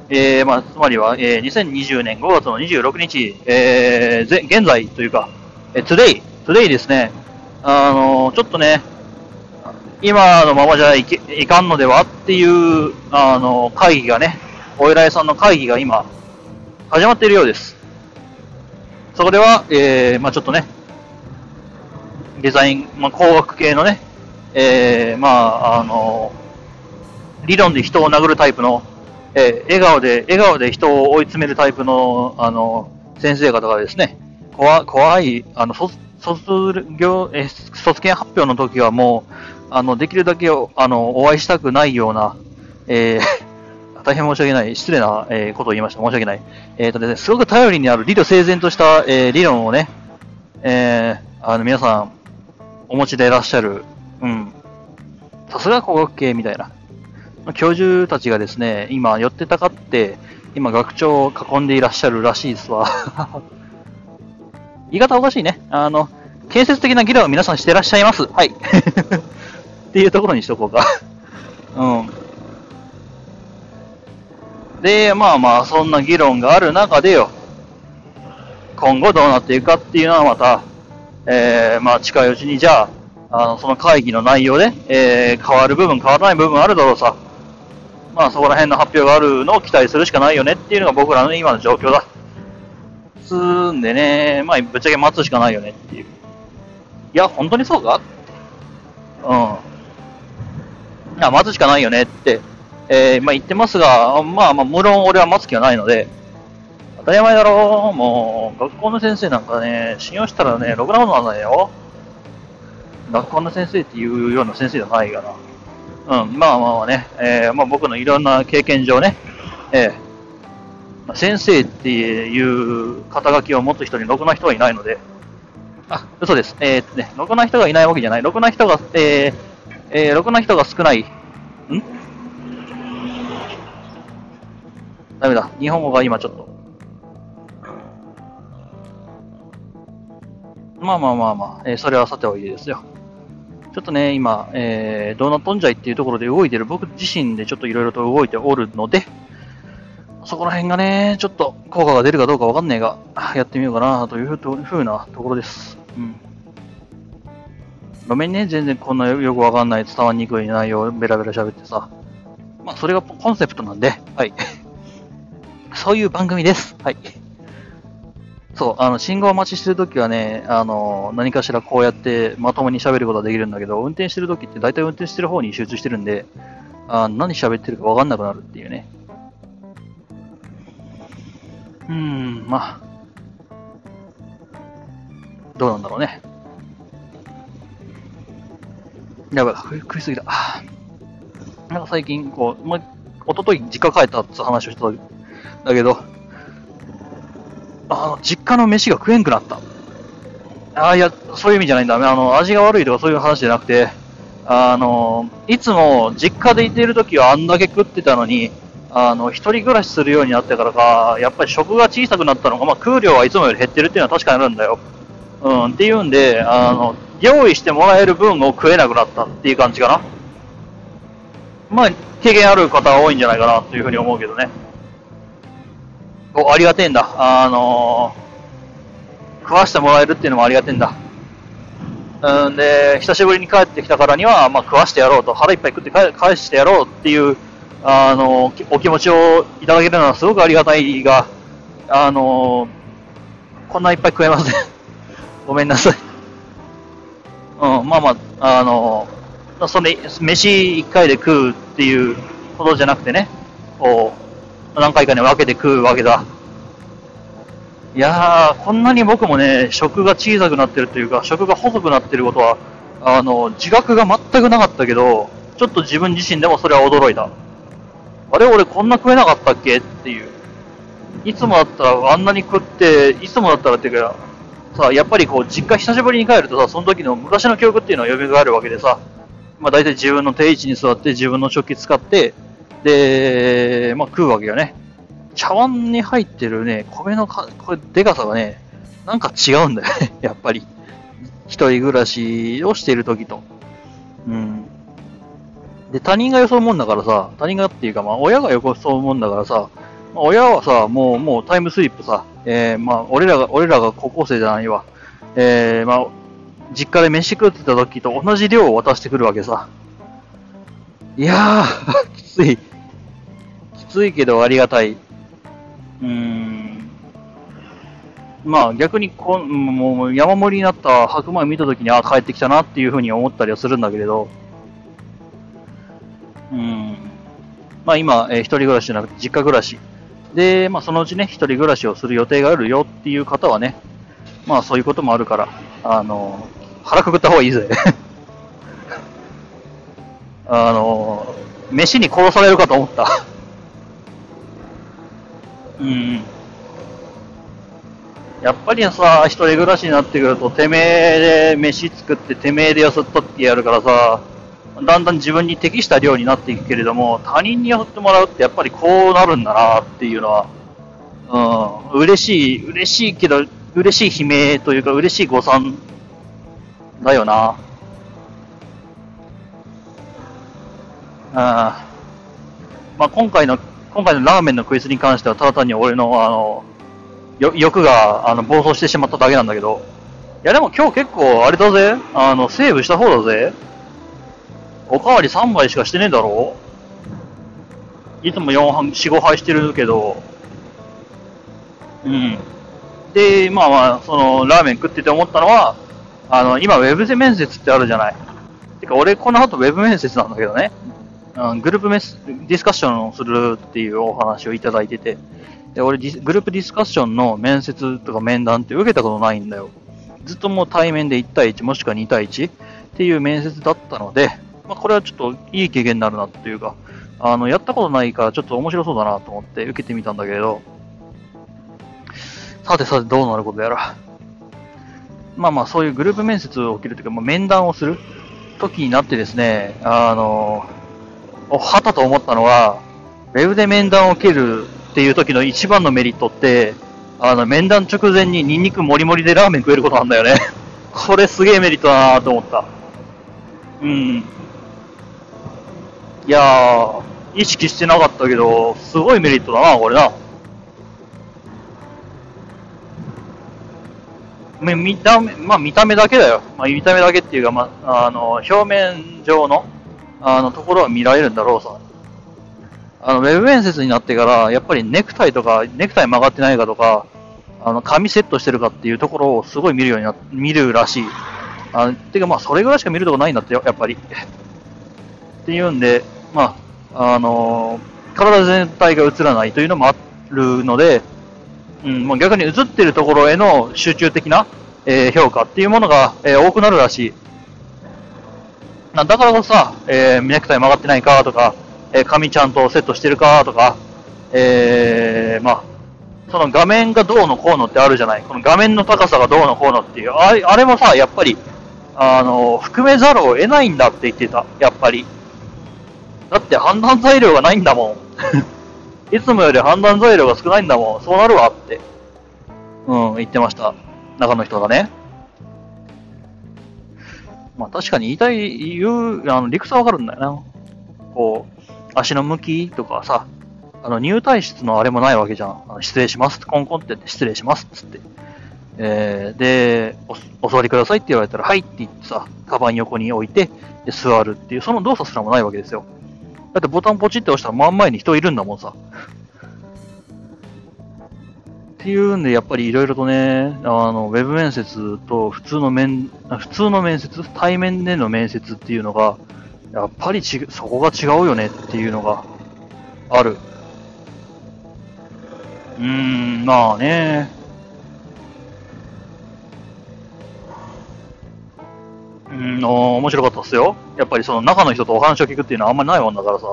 [0.08, 5.28] えー、まあ、つまりは、えー、2020年5月の26日、えー、現在というか、
[5.74, 7.12] えー、today、today ですね、
[7.62, 8.80] あのちょっとね、
[10.00, 14.38] 今のままじゃいけいかんのではっていう、あの会議がね、
[14.78, 16.06] お偉いさんの会議が今、
[16.88, 17.76] 始まっているようです。
[19.14, 20.64] そこでは、えー、まあちょっとね、
[22.40, 24.00] デザイン、まあ工学系のね、
[24.54, 26.32] えー、まああの
[27.46, 28.82] 理論で人を殴るタイプの、
[29.34, 34.18] えー、笑顔で、笑顔で人を追い詰めるタイプの、あの、先生方がですね、
[34.56, 39.32] 怖怖い、あの、卒卒業、えー卒検発表の時はもう、
[39.70, 42.36] あの、できるだけあのお会いしたくないような、
[42.86, 43.22] えー
[44.04, 46.00] 大変申し訳ない、失礼な、えーことを言いました。
[46.00, 46.40] 申し訳ない。
[46.78, 49.88] えーとですね、すごく頼りになる理路整然とした、えー理論をね、
[50.62, 52.12] えーあの、皆さん、
[52.88, 53.82] お持ちでいらっしゃる、
[54.20, 54.52] うん。
[55.48, 56.70] さすが工学系みたいな。
[57.54, 60.16] 教授たちがですね、今寄ってたかって、
[60.54, 62.88] 今学長を囲んでいらっしゃるらしいですわ。
[64.90, 65.60] 言い方おかしいね。
[65.70, 66.08] あの、
[66.50, 68.26] 建設的な議論を皆さんしてらっしゃいます。
[68.26, 68.48] はい。
[68.52, 68.52] っ
[69.92, 70.86] ていうところにしとこうか。
[71.76, 72.10] うん。
[74.82, 77.30] で、まあまあ、そんな議論がある中でよ、
[78.76, 80.60] 今後どうなっていくかっていうのはまた、
[81.24, 82.88] えー、まあ近いうちにじゃ
[83.30, 87.14] あ、あの、その会議の内容で、えー、変わる部分、変わらない部分あるだろうさ。
[88.14, 92.04] まあそこら辺の発表があるのを期待するしかないよねっていうのが僕らの今の状況だ。
[93.24, 93.34] つ
[93.72, 96.04] んでね、まあぶっちゃけ待つしかないよねっていう。
[96.04, 96.06] い
[97.14, 98.00] や、本当にそうか？
[99.24, 99.34] う
[101.16, 101.18] ん。
[101.18, 102.40] いや、待つしかないよねって、
[102.88, 106.08] えー、まあ言ってますが、まあまあ無論俺は待つ気はないので、
[106.98, 111.70] 当たり前だろもう、学校の先生なんかね、信用したらね、ろくなことなんないよ。
[113.10, 115.34] 学校の先生っていうような先生じゃないかな。
[116.04, 119.16] うん、まあまあまあね、えーまあ僕のいろんな経験上ね、
[119.72, 119.92] えー
[121.06, 124.98] まあ先生っていう肩書きを持つ人にろくな人はいないので、
[125.88, 126.56] あ、嘘です。
[126.60, 128.22] えーっとね、ろくな人がいないわけじゃない。
[128.22, 129.34] ろくな人が、えー、
[129.90, 131.00] えー、ろくな人が少ない。
[131.00, 131.04] ん？
[135.20, 135.50] ダメだ。
[135.60, 136.48] 日本語が今ちょっと。
[140.80, 142.82] まあまあまあまあ、えーそれはさておいてですよ。
[143.72, 149.06] ちょっとね、今、えー、どうなっとんじゃいっていうところで動いてる僕自身でちょっといろいろと動いておるので、
[150.24, 152.98] そこら辺がね、ちょっと効果が出るかどうかわかんねえが、
[153.34, 155.78] やってみようかなというふうなところです。
[155.96, 156.14] うん。
[158.06, 161.88] ごめんね、全然こんなよくわかんない、伝わりにくい内容をベラベラ喋ってさ。
[162.64, 164.34] まあ、それがコンセプトなんで、はい。
[165.74, 166.76] そういう番組です。
[166.84, 166.96] はい。
[168.54, 176.26] そう、あの、信号待ちしてるときはね、あの、何かしらこうやってまともに喋ることができるんだけど、運転してるときって大体運転してる方に集中してるんで、
[176.88, 178.86] あ何喋ってるかわかんなくなるっていうね。
[181.88, 182.80] うーん、まあ、
[185.56, 186.20] どうなんだろうね。
[189.32, 190.24] やばい、食いすぎた。
[191.70, 192.84] なんか最近、こう、ま、一
[193.28, 194.96] 昨日実家帰ったって話をしたん
[195.64, 195.98] だけど、
[197.92, 199.60] あの、実家の飯が食えんくなった。
[200.74, 201.96] ああ、いや、そういう意味じゃないんだ。
[201.96, 203.88] あの、味が悪いとかそういう話じゃなくて、
[204.46, 208.50] あの、いつも実家でいてるときはあんだけ食ってたのに、
[208.90, 214.78] あの、一人暮らしするようになってからか、やっぱり食が小さくなったのか、まあ、食う量はいつもより減ってるっていうのは確かにあるんだよ。
[215.42, 220.00] うん、っていうんで、あの、用意してもらえる分を食えなくなったっていう感じかな。
[221.70, 221.90] まあ、
[222.22, 224.48] 経験ある方は多いんじゃないかなというふうに思うけどね。
[226.34, 227.08] お、ありがてえんだ。
[227.16, 228.22] あのー
[229.42, 230.94] 食わしてもらえるっていうのもありがてえんだ。
[232.22, 237.36] うんで、久しぶりに帰ってきたからには、まあ、食わしてやろうと、腹いっぱい食って返してやろうっていう、
[237.82, 241.26] あのーお気持ちをいただけるのはすごくありがたいが、
[241.88, 242.68] あのー
[243.68, 244.54] こんないっぱい食えません。
[245.46, 245.94] ごめんなさい。
[247.60, 249.08] うん、まあまあ、あの、
[249.66, 252.16] それ、飯一回で食うっていう
[252.58, 253.28] ことじゃなくてね、
[253.78, 254.21] こう、
[254.74, 256.24] 何回かに分けて食うわけだ。
[257.94, 262.56] いやー、こんなに僕もね、食が小さくなってるというか、食が細くなってることは、
[263.02, 267.28] あの、自覚が全くなかったけど、ちょっと自分自身でもそれは驚いた。
[268.32, 269.76] あれ、俺こんな食えなかったっけ？
[269.76, 270.30] っていう。
[271.24, 274.14] いつもだったらあんなに食って、いつもだったらっていうか、
[274.74, 278.98] さ、やっぱりこう、実家久しぶりに帰るとさ、その時の昔の記憶っていうのは蘇るわけでさ、
[279.60, 282.32] まあ大体自分の定位置に座って自分の食器使って、
[282.84, 284.74] で、まあ食うわけよね。
[285.34, 288.60] 茶碗に入ってるね、米のか、これ、でかさがね、
[289.06, 290.66] なんか違うんだよね、 やっぱり。
[291.48, 293.42] 一人暮らしをしている時と。
[294.26, 294.64] うん。
[295.92, 299.68] で、他人が装うもんだからさ、他人がっていうか、まあ、親が装うもんだからさ、
[300.14, 304.84] まあ親はさ、もう、もうタイムスリップさ、えー、まあ、俺らが、俺らが高校生じゃないわ。
[305.36, 306.06] えー、まあ、
[306.74, 309.68] 実家で飯食ってた時と同じ量を渡してくるわけさ。
[311.16, 312.58] いやー、 きつい。
[313.92, 314.96] ついけどありがたい。
[316.02, 316.88] うん。
[318.44, 324.28] まあ逆にこん、もう山盛りになった白米見たときに、あ帰ってきたなっていうふうに思ったりはするんだけれど、
[326.50, 326.96] うん。
[327.84, 329.78] まあ今、えー一人暮らしじゃなくて実家暮らし。
[330.34, 333.76] で、まあそのうちね、一人暮らしをする予定があるよっていう方はね、
[334.46, 335.48] まあそういうこともあるから、
[335.84, 336.48] あの、
[336.82, 337.68] 腹くくった方がいいぜ。
[340.48, 341.34] あの、
[341.70, 343.06] 飯に殺されるかと思った。
[345.82, 346.20] うん。
[348.42, 354.20] やっぱりさ、一人暮らしになってくると、てめえで飯作って、てめえでよそっとってやるからさ、
[354.84, 360.46] だんだん自分に適した量になっていくけれども、他人によってもらうってやっぱりこうなるんだなっていうのは、
[361.92, 365.76] うん、嬉しい、嬉しいけど、嬉しい悲鳴というか、嬉しい誤算
[367.02, 367.56] だよな。
[371.30, 371.36] うん。
[371.36, 371.76] ま
[372.98, 373.58] あ今回の、
[373.94, 376.64] 今回のラーメンのクイズに関しては、ただ単に俺の、あの、
[377.54, 379.82] 欲があの暴走してしまっただけなんだけど、
[380.44, 383.52] いやでも今日結構あれだぜ、あの、セーブした方だぜ。
[384.88, 386.54] おかわり3杯しかしてねえだろ
[388.22, 390.22] いつも445杯してるけど、
[392.04, 392.38] うん。
[393.14, 395.76] で、まあまあ、その、ラーメン食ってて思ったのは、
[396.28, 398.14] あの、今、ウェブで面接ってあるじゃない。
[398.80, 400.72] てか、俺、この後ウェブ面接なんだけどね。
[401.34, 405.16] うん、グループメス、ディスカッションをするっていうお話をいただいてて、
[405.74, 409.70] で、俺、グループディスカッションの面接とか面談って受けたことないんだよ。
[410.24, 412.52] ずっともう対面で1対1もしくは2対1っ
[412.96, 414.28] ていう面接だったので、
[414.68, 416.74] まあ、これはちょっといい経験になるなっていうか、
[417.18, 420.60] あの、やったことないからちょっと面白そうだなと思って受けてみたんだけれど、
[422.64, 423.96] さてさてどうなることやら。
[425.36, 427.98] まあまあそういうグループ面接を受けるというか、まあ、面談をする
[428.58, 430.81] 時になってですね、あの、お
[431.58, 432.80] はたと思ったのは、
[433.34, 436.74] ウェブで面談を受けるっていう時の一番のメリットって、
[437.18, 440.34] あの、面談直前にニンニクもりもりでラーメン食えることなんだよね。
[440.92, 442.64] これすげえメリットだなと思った。
[443.80, 444.24] うん。
[446.26, 447.02] いやー、
[447.34, 450.10] 意識してなかったけど、すごいメリットだな、これな。
[454.60, 456.40] 見た目、まあ見た目だけだよ。
[456.56, 459.64] まあ見た目だけっていうか、まあ、あの、表面上の、
[460.22, 461.78] あの、ところは見られるんだろうさ。
[463.00, 467.06] あの、ウェブ面接になってから、やっぱりネクタイとか、ネクタイ曲がってないかとか、
[467.64, 471.04] あの、髪セットしてるかっていうところをすごい見るようにな、見るらしい。
[471.72, 473.94] あてかまあ、それぐらいしか見るとこないんだってよ、やっぱり。
[473.94, 476.56] っていうんで、ま
[476.94, 477.80] あ、あの
[478.14, 479.94] 体全体が映らないというのもあ
[480.30, 481.02] るので、
[481.84, 484.46] うん、もう逆に映ってるところへの集中的な、
[484.86, 487.14] えー評価っていうものが、えー多くなるらしい。
[488.94, 491.54] なだからこそさ、えーネクタイ曲がってないかとか、
[491.92, 493.76] えー髪ちゃんとセットしてるかとか、
[494.32, 495.62] えーまあ、
[496.30, 498.22] その画面がどうのこうのってあるじゃない。
[498.22, 501.36] この画面の高さがどうのこうのっていう、あれあれもさ、やっぱり、
[501.94, 505.04] あの、含めざるを得ないんだって言ってた、やっぱり。
[506.30, 507.96] だって判断材料がないんだもん。
[509.14, 511.02] いつもより判断材料が少ないんだもん。
[511.02, 511.78] そうなるわって。
[512.86, 513.74] うん、言ってました。
[514.18, 514.88] 中の人がね。
[517.62, 520.42] まあ確かに言いたい、言う、あの、理屈はわかるんだよな。
[521.14, 521.62] こう、
[521.94, 523.26] 足の向きとかさ、
[523.84, 525.62] あの、入退室のあれもないわけじゃん。
[525.68, 526.44] あの失礼します。
[526.44, 527.68] コンコンって言って失礼します。
[527.72, 528.00] つって。
[528.78, 533.48] えー、でお、お座りくださいって言われたら、はいって言ってさ、カバン横に置いて、
[533.84, 535.84] で、座るっていう、その動作すらもないわけですよ。
[536.52, 538.74] だってボタンポチって押したら真ん前に人いるんだもんさ。
[541.82, 546.08] っていうんで、やっぱりいろいろとね、あの、ウェブ面接と普通の面、
[546.38, 549.16] 普通の面接、対面での面接っていうのが、
[549.72, 552.22] やっぱりち、そこが違うよねっていうのが
[553.10, 553.36] ある。
[555.76, 557.28] うーん、まあね。
[562.30, 563.74] うん、お面白かったっすよ。
[563.96, 566.46] やっぱりその中の人とお話を聞くっていうのはあんまりないもんだからさ。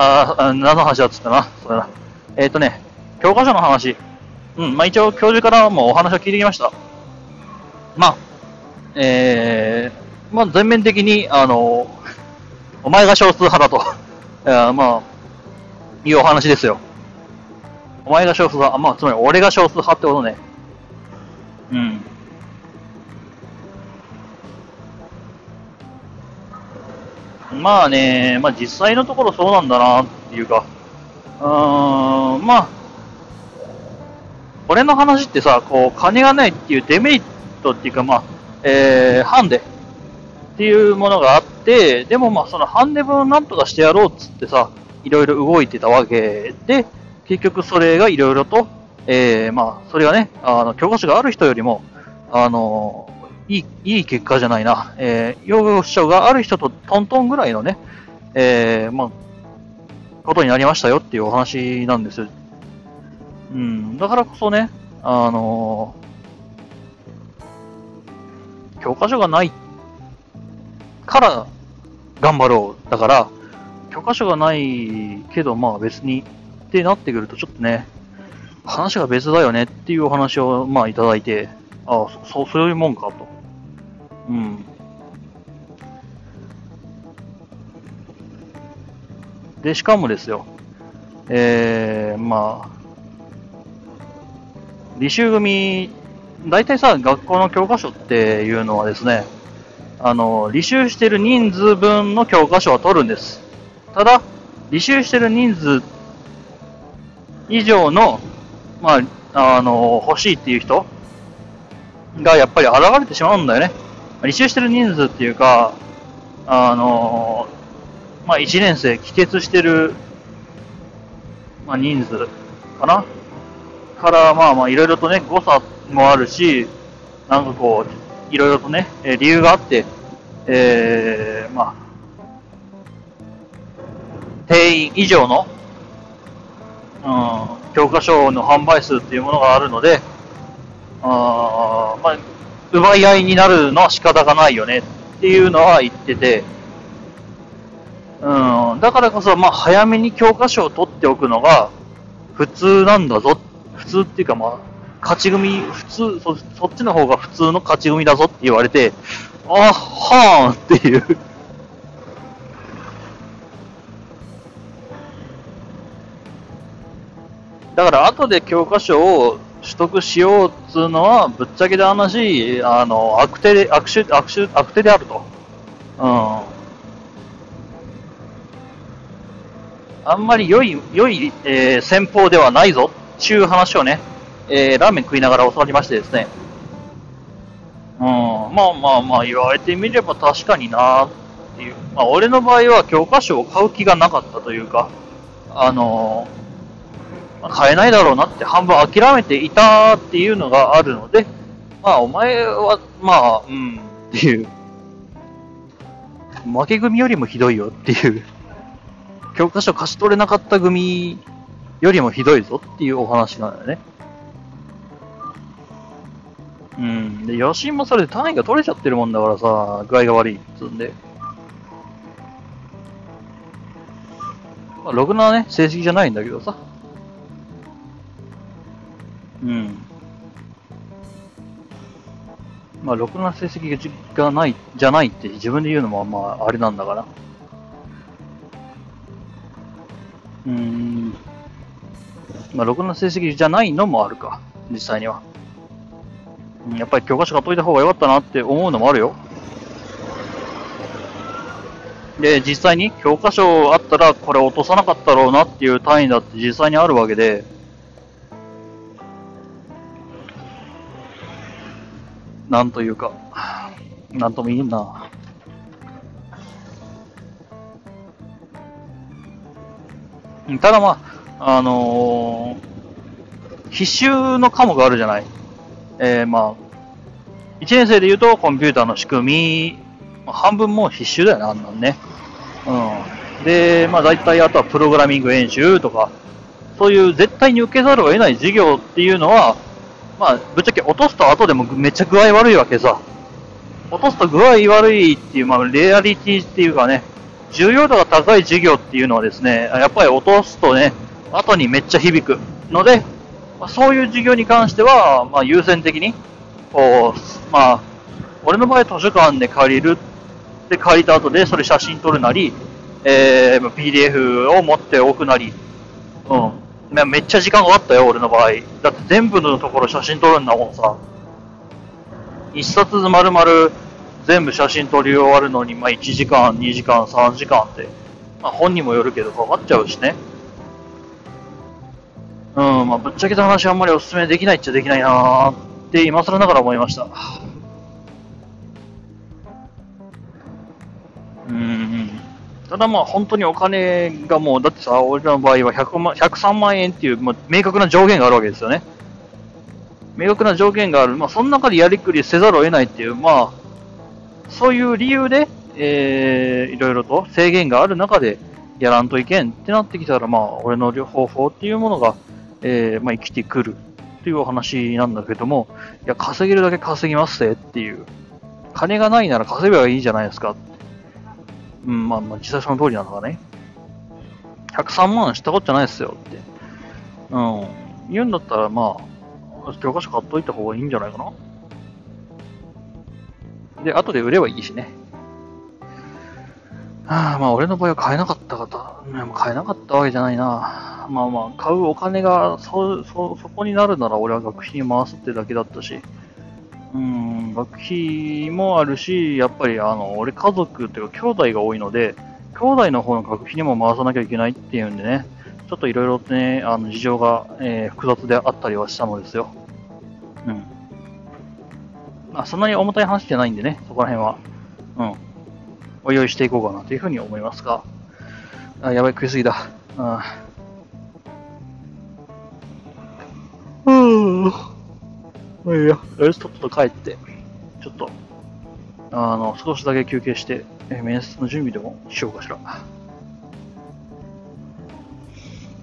[0.00, 1.48] ああ、何の話だっつったな。
[1.60, 1.88] それな。
[2.36, 2.80] えっ、ー、とね、
[3.20, 3.96] 教科書の話。
[4.56, 6.70] うん、まあ一応教授からもお話を聞いてきました。
[7.96, 8.16] まあ、
[8.94, 11.90] えー、まあ全面的に、あの、
[12.84, 13.82] お前が少数派だと。
[14.48, 15.02] いやまあ、
[16.04, 16.78] いうお話ですよ。
[18.04, 20.36] お前が少数派、まあつまり俺が少数派ってことね。
[21.72, 22.00] うん。
[27.58, 30.64] まあね、まあ実際のところそうなんだなっていうか、
[31.40, 32.68] うーん、まあ、
[34.68, 37.22] 俺の話ってさ、こう、金がないっていうデメリッ
[37.62, 38.22] トっていうか、まあ、
[38.62, 39.60] えー、ハンデっ
[40.56, 44.70] ていうものがあって、でもまあそのハンデ分をなんとかしてやろうっつってさ、
[45.04, 46.84] いろいろ動いてたわけで、
[47.26, 48.66] 結局それがいろいろと、
[49.06, 51.82] えー、まあ、それがね、あの、教科書がある人よりも、
[52.32, 53.08] あの、
[53.48, 54.94] いい、いい結果じゃないな。
[54.98, 57.78] えー、養護書がある人とトントンぐらいのね、
[58.34, 59.10] えー、まあ、
[60.24, 62.26] ことになりましたよっていうお話なんです。
[63.52, 64.70] うん、だからこそね、
[65.02, 65.94] あの
[68.82, 69.50] 教科書がない
[71.06, 71.46] から
[72.20, 72.90] 頑張ろう。
[72.90, 73.28] だから、
[73.90, 76.24] 教科書がないけど、まあ別に
[76.66, 77.86] ってなってくるとちょっとね、
[78.64, 81.48] 話が別だよねっていうお話をまあいただいて、
[81.86, 83.37] ああ、そうそういうもんかと。
[84.28, 84.64] うん。
[89.62, 90.46] で、しかもですよ、
[91.28, 92.78] えー、まあ、
[94.98, 95.90] 履修組、
[96.46, 99.24] 大体さ、学校の教科書っていうのはですね、
[100.00, 103.42] あの、履修してる人数分の教科書は取るんです。
[103.94, 104.22] ただ、
[104.70, 105.82] 履修してる人数
[107.48, 108.20] 以上の、
[108.80, 109.00] ま
[109.32, 110.86] あ、あの、欲しいっていう人
[112.22, 113.87] がやっぱり現れてしまうんだよね。
[114.22, 115.74] 履修してる人数っていうか、
[116.46, 117.48] あの、
[118.26, 119.94] まあ、1年生、帰結してる、
[121.66, 122.26] まあ、人数
[122.80, 123.04] かな？
[124.00, 125.60] から、まあまあ、いろいろとね、誤差
[125.90, 126.66] もあるし、
[127.28, 128.86] なんかこう、いろいろとね、
[129.18, 129.84] 理由があって、
[130.46, 131.74] えー、まあ、
[134.46, 135.46] 定員以上の、
[137.04, 140.00] うん、教科書の販売数っていうものがあるので、
[141.02, 142.18] あーまあ、
[142.72, 144.82] 奪い合いになるのは仕方がないよねっ
[145.20, 146.44] ていうのは言ってて、
[148.20, 151.70] うん、だからこそ、まあ、早めに教科書を取っておくのが
[152.34, 153.38] 普通なんだぞ。
[153.74, 154.58] 普通っていうか、まあ、
[155.00, 158.92] 勝ち組、普通そ、そっちの方が普通の勝ち組だぞって言われて、
[159.48, 161.16] あ、はーんっていう。
[167.76, 169.38] だから、後で教科書を
[169.68, 175.22] 取得しようっつうのは、ぶっちゃけた話、あの、悪手で、悪手、悪手、悪手であると。
[175.98, 176.40] うん。
[180.10, 184.00] あんまり良い、良い、えー戦法ではないぞっていう話をね、
[184.48, 186.28] えーラーメン食いながら教わりましてですね。
[188.00, 191.08] うん、まあまあまあ言われてみれば確かになっ
[191.58, 191.74] ていう。
[191.94, 194.88] まあ俺の場合は教科書を買う気がなかったというか、
[195.54, 196.47] あのー
[197.42, 201.26] 買えないだろうなって半分諦めていたっていうのがあるので、
[201.82, 204.48] まあお前は、まあ、うん、っていう。
[206.44, 208.22] 負け組よりもひどいよっていう。
[209.36, 211.18] 教科書貸し取れなかった組
[211.80, 213.78] よりもひどいぞっていうお話なんだよね。
[216.78, 217.26] うん。
[217.26, 220.92] で、野心もそれで単位が取れちゃってるもんだからさ、具合が悪いっつうんで。
[224.84, 226.56] まあ、ろくなね、成績じゃないんだけどさ。
[229.42, 229.78] うん。
[232.82, 237.04] まあ、ろくな成績がない、じゃないって自分で言うのもまあ、あれなんだから。
[240.46, 241.14] うん。
[242.54, 244.40] まあ、ろくな成績じゃないのもあるか、
[244.70, 245.20] 実際には。
[246.70, 249.14] うんやっぱり教科書買っといた方が良かったなって思うのもあるよ。
[252.20, 257.44] で、実際に教科書あったらこれ落とさなかったろうなっていう単位だって実際にあるわけで、
[262.48, 263.12] なんというか、
[264.10, 265.04] なんとも言えんな。
[270.60, 270.98] ただま
[271.38, 275.24] あ、あのー、必修の科目があるじゃない？
[275.98, 276.54] えー、まあ、
[277.60, 279.78] 1年生で言うとコンピューターの仕組み、
[280.26, 281.96] 半分もう必修だよね、あんなんね。
[282.66, 283.44] うん。
[283.44, 286.10] で、まあ大体あとはプログラミング演習とか、
[286.78, 289.56] そういう絶対に受けざるを得ない授業っていうのは、
[290.18, 293.00] まあ、ぶっちゃけ落とすと後でもめっちゃ具合悪いわけさ。
[293.90, 297.02] 落とすと具合悪いっていう、まあ、レアリティっていうかね、
[297.52, 300.92] 重要度が高い授業っていうのはですね、やっぱり落とすとね、
[301.32, 302.38] 後にめっちゃ響く
[302.70, 303.02] ので、
[303.60, 306.14] まあ、そういう授業に関しては、まあ、優先的に、
[306.72, 307.80] こう、まあ、
[308.44, 309.98] 俺の場合図書館で借りる
[310.68, 312.52] で借りた後でそれ写真撮るなり、
[313.04, 315.52] えー、PDF を持っておくなり、
[316.28, 316.52] うん。
[316.90, 318.52] めっちゃ時間があったよ、俺の場合。
[318.82, 320.96] だって全部のところ写真撮るんだもんさ。
[322.54, 323.44] 一冊丸々
[324.24, 327.88] 全部写真撮り終わるのに、まあ1時間、2時間、3時間って、
[328.42, 330.14] まあ本にもよるけどかかっちゃうしね。
[332.56, 335.54] うん、まあぶっちゃけた話あんまりお勧めできないっちゃできないなーっ
[335.92, 337.06] て今更ながら思いました。
[342.68, 348.82] ただまあ本当にお金がもう、だってさ、俺らの場合は100万103万円っていう、まあ、明確な上限があるわけですよね。
[350.16, 351.16] 明確な条件がある。
[351.16, 353.52] まあその中でやりくりせざるを得ないっていう、まあ、
[354.50, 358.38] そういう理由で、えー、いろいろと制限がある中で
[358.78, 362.16] やらんといけんってなってきたら、まあ、俺の方法っていうものが、
[362.62, 363.76] えー、まあ、生きてくる
[364.20, 365.68] っていうお話なんだけども、
[366.04, 368.04] いや、稼げるだけ稼ぎますぜっていう。
[368.74, 370.77] 金がないなら稼げばいいじゃないですかって。
[371.88, 373.38] うん、まあ、まあ、実際その通りなのかね。
[374.76, 376.38] 103万したことじゃないですよって。
[377.30, 377.66] うん。
[378.10, 378.98] 言うんだったら、ま
[379.66, 381.32] あ、教科書買っといた方がいいんじゃないかな。
[383.84, 384.88] で、後で売ればいいしね。
[387.06, 389.02] はあ、まあ、俺の場合は買えなかった方、
[389.34, 391.06] 買えなかったわけじゃないな。
[391.08, 396.02] まあまあ、買うお金がそ、そ、そこになるなら俺は学費に回すってだけだったし。
[396.94, 402.14] うん、学費もあるし、やっぱりあの、俺家族っていうか兄弟が多いので、
[402.58, 405.26] 兄弟の方の学費にも回さなきゃいけないっていうんでね、
[405.68, 409.50] ちょっといろいろね、あの、事情が、えー、複雑であったりはしたのですよ。
[410.46, 410.62] うん。
[412.32, 414.38] まあ、そんなに重たい話じゃないんでね、そこら辺は。
[414.96, 415.28] うん。
[416.04, 417.82] お用意していこうかなというふうに思いますが。
[418.80, 419.68] あ、やばい、食いすぎだ。
[419.98, 420.36] あ
[423.84, 424.52] うん。
[425.76, 427.18] いや、とりあえずとっとと帰って、
[427.82, 428.10] ちょっと、
[429.10, 432.58] あの、少しだけ休憩して、え面接の準備でもしようかしら。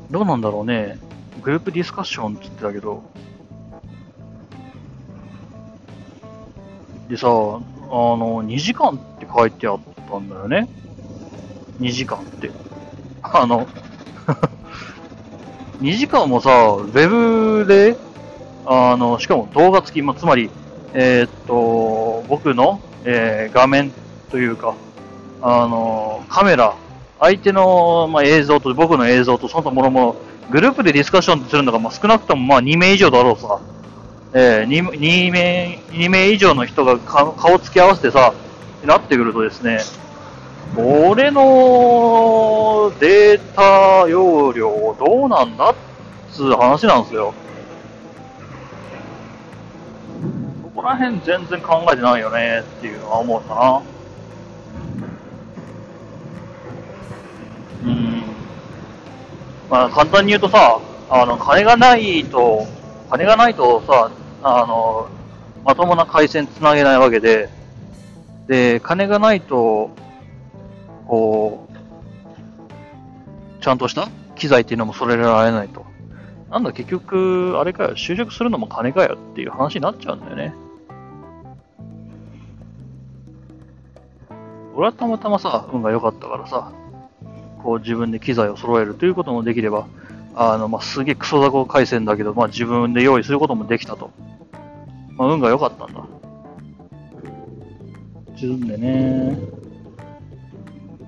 [0.09, 0.97] どうなんだろうね。
[1.43, 3.03] グループディスカッションって言ってたけど、
[7.09, 9.79] でさ、あの、2時間って書いてあっ
[10.09, 10.67] たんだよね。
[11.79, 12.51] 2時間って。
[13.21, 13.67] あの
[15.81, 17.97] 2時間もさ、ウェブで、
[18.65, 20.49] あの、しかも動画付き、まあ、つまり、
[20.93, 23.91] えー、っと、僕の、えー、画面
[24.31, 24.75] というか、
[25.41, 26.75] あの、カメラ、
[27.19, 30.15] 相手の、まあ、映像と僕の映像とその他もろもろ、
[30.51, 33.59] グループでディスカッションするのが、まあ、少なくともまあ2名以上だろうさ。
[34.33, 38.33] えー、2, 2, 名2名以上の人が顔つき合わせてさ、
[38.83, 39.79] なってくるとですね、
[40.75, 45.75] 俺のデータ容量どうなんだっ
[46.31, 47.33] つう話なんですよ。
[50.75, 53.81] こら辺全然考えてないよねっていうのは思うかな。
[57.89, 58.23] うん。
[59.69, 62.67] まあ簡単に言うとさ、あの、金がないと、
[63.09, 64.11] 金がないとさ、
[64.43, 65.07] あの、
[65.63, 67.47] まともな回線つなげないわけで、
[68.47, 69.91] で、金がないと、
[71.07, 75.85] こう、ちゃんとした機材っていうのも揃えられないと。
[76.51, 80.53] なんだ、結局、あれかよ、就職するのも金かよっていう話になっちゃうんだよね。
[84.75, 86.71] 俺はたまたまさ、運が良かったからさ、
[87.63, 89.87] こう自分で機材を揃えるということもできれば、
[90.35, 94.11] あの、まあ、すげえクソ雑魚回線だけど、まあ、自分で用意することもできたと。
[95.13, 96.05] まあ、運が良かったんだ。
[98.33, 99.37] 自分でね。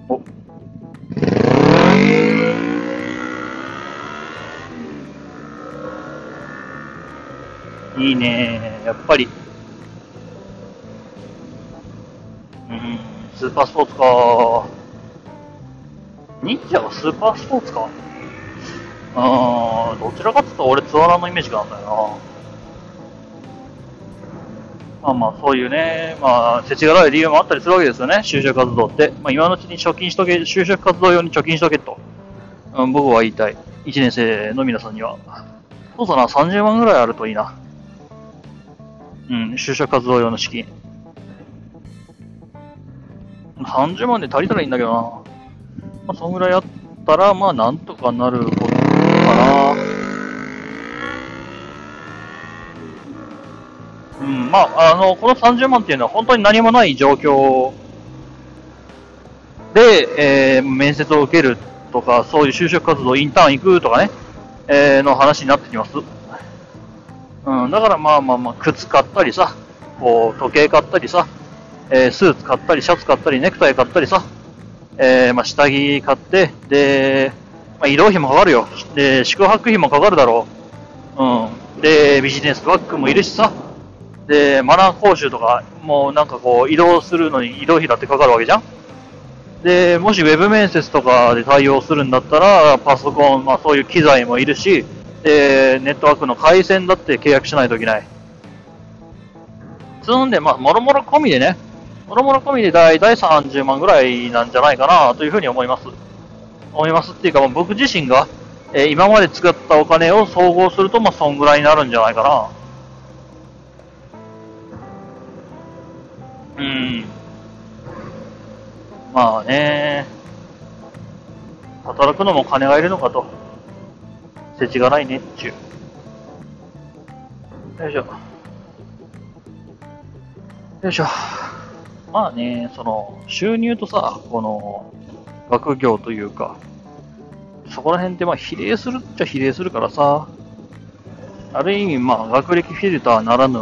[0.08, 0.22] お。
[8.00, 9.28] いいねやっぱり。
[12.70, 13.00] うん、
[13.38, 14.66] スーパースポーツか
[16.42, 17.88] 忍者はスーパースポーツか？
[19.16, 22.28] うーん、どちらかっていうと俺ツアラーのイメージがあるんだよな。
[25.04, 29.14] まあまあ、そういうね、まあ、世知辛い理由もあったりするわけですよね、就職活動って。
[29.22, 32.00] まあ、今のうちに貯金しとけ、就職活動用に貯金しとけと、
[32.76, 33.58] うん、僕は言いたい。
[33.86, 35.16] 1年生の皆さんには。
[35.96, 37.54] そうだな、30万ぐらいあるといいな。
[39.30, 40.66] うん、就職活動用の資金。
[43.60, 45.02] 30万で足りたらいいんだけどな。
[46.08, 46.64] まあ、そんぐらいあっ
[47.06, 49.76] たら、まあ、なんとかなることかな。
[54.20, 57.72] うん、まあ、あの、この30万っていうのは本当に何もない状況
[59.74, 61.58] で、えー面接を受ける
[61.92, 64.10] とか、そういう就職活動、インターン行くとかね、
[64.68, 65.92] えーの話になってきます。
[67.46, 69.56] うん、だからまあまあまあ、靴買ったりさ、
[70.00, 71.28] こう、時計買ったりさ、
[71.90, 74.24] えースーツ買ったり、シャツ買ったり、ネクタイ買ったりさ、
[74.98, 77.32] えーまあ、下着買って、で、
[77.80, 78.68] まあ、移動費もかかるよ。
[78.96, 80.48] で、宿泊費もかかるだろ
[81.18, 81.24] う。
[81.24, 81.82] うん。
[81.82, 83.52] で、ビジネスバッグもいるしさ、
[84.28, 88.64] で、マナー講習とか、もうなんかこう、移動するのに移動費だってかかるわけじゃん
[89.64, 94.84] で、もしウェブ面接とかで対応するんだったら、パソコン、まあそういう機材もいるし、
[95.24, 98.08] で、ネットワークの回線だって契約しないといけない。
[100.04, 101.58] つんで、まあ、もろもろ込みでね、
[102.08, 105.88] もろもろ込みで大体30万ぐらいなんじゃないかなというふうに思います。
[106.74, 108.28] 思いますっていうか、僕自身が、
[108.74, 112.24] えー今まで使ったお金を総合すると、まあ、そんぐらいになるんじゃないか
[116.58, 116.64] な。
[116.64, 117.06] うん。
[119.14, 120.06] まあね、
[121.84, 123.26] 働くのも金がいるのかと。
[124.60, 125.54] 世知がないねっちゅ
[127.80, 127.84] う。
[127.84, 128.06] よいしょ。
[130.84, 131.06] よいしょ。
[132.18, 134.92] まあね、その、収入とさ、この、
[135.52, 136.58] 学業というか、
[137.70, 140.28] そこら辺ってまあ比例するっちゃ比例するからさ、
[141.54, 143.60] ある意味まあ学歴フィルターならぬ、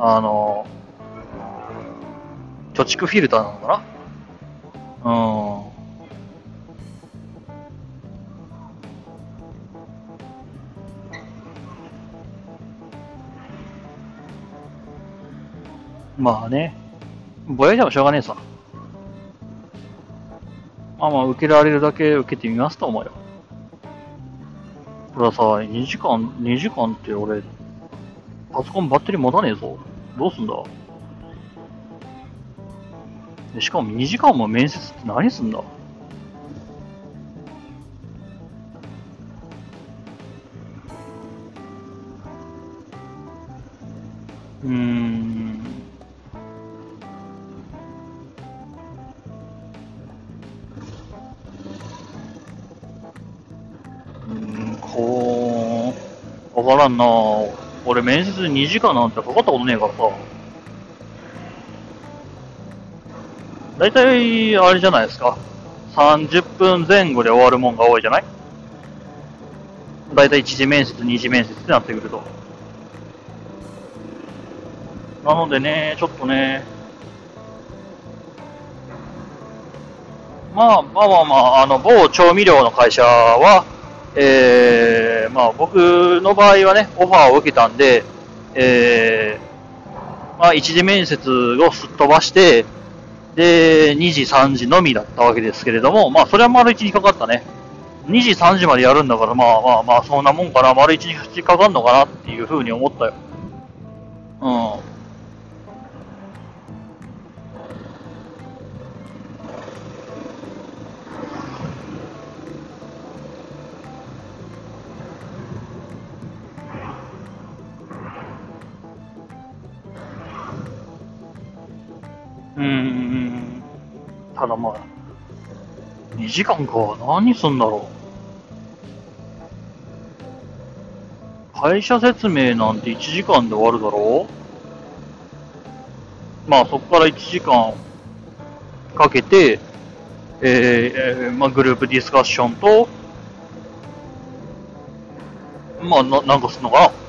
[0.00, 0.66] あの、
[2.74, 3.84] 貯蓄フィルターなのか
[5.04, 5.12] な？
[16.18, 16.24] うん。
[16.24, 16.81] まあね、
[17.52, 18.36] ぼやいてもしょうがねえさ。
[20.98, 23.12] まあまあ、受けられるだけ受けてみますと思うよ。
[25.14, 27.42] たださ、2時間、2時間って俺、
[28.52, 29.78] パソコンバッテリー持たねえぞ。
[30.16, 30.54] どうすんだ？
[33.54, 35.58] でしかも2時間も面接って何すんだ？
[44.64, 45.31] うーん。
[54.98, 55.94] ー、
[56.54, 57.04] わからんな
[57.84, 60.10] 俺面接2時間なんてかかったことねえからさ。
[63.78, 65.36] 大体、あれじゃないですか。
[65.94, 68.24] 30分前後で終わるもんが多いじゃない？
[70.14, 72.22] 大体1次面接、2次面接ってなってくると。
[75.24, 76.64] なのでね、ちょっとね、
[80.54, 83.64] まあまあまあまあ、あの、某調味料の会社は、
[84.14, 88.04] えー、まあ僕の場合はね、オファーを受けたんで、
[88.54, 92.64] えー、まあ一次面接をすっ飛ばして、
[93.34, 97.42] で、2時、3時のみだったわけですけれども、まあそれは丸1にかかったね。
[98.08, 103.14] 2時、3時までやるんだから、まあまあまあ、そんなもんかな、丸1にかかるのかなっていうふうに思ったよ。
[104.40, 104.91] うん。
[124.52, 124.76] ただまあ、
[126.16, 126.98] 2時間か。
[127.06, 127.88] 何すんだろ
[131.54, 131.58] う。
[131.58, 134.26] 会社説明なんて1時間で終わるだろ
[136.46, 137.72] うまあそこから1時間
[138.96, 139.60] かけて、
[140.40, 142.88] えーまあグループディスカッションと、
[145.82, 147.01] まあな、なんかすんのかな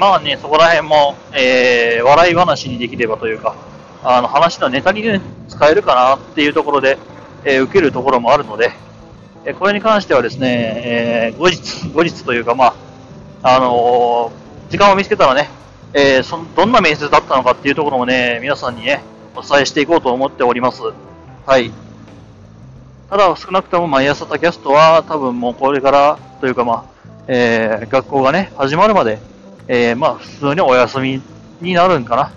[0.00, 3.54] まあね、そこら辺も、えー、笑い話にできればというか、
[4.02, 6.96] あの話のネタに、ね、使えるかなっていうところで、
[7.44, 8.72] えー受けるところもあるので、
[9.44, 12.74] えこれに関してはですね、えー後日、後日というか、ま
[13.42, 14.32] あ、あの
[14.70, 15.50] 時間を見つけたらね、
[15.92, 19.02] えそどんな面接だったのかっていうところもね、皆さんにね、
[19.36, 20.80] お伝えしていこうと思っております。
[21.44, 21.70] はい。
[23.10, 26.84] ただ、少なくとも毎朝タキャストは多分もうこれからというかまあ、
[27.28, 29.18] えー学校がね、始まるまで、
[29.72, 31.22] えーまあ普通にお休み
[31.60, 32.32] になるんかな。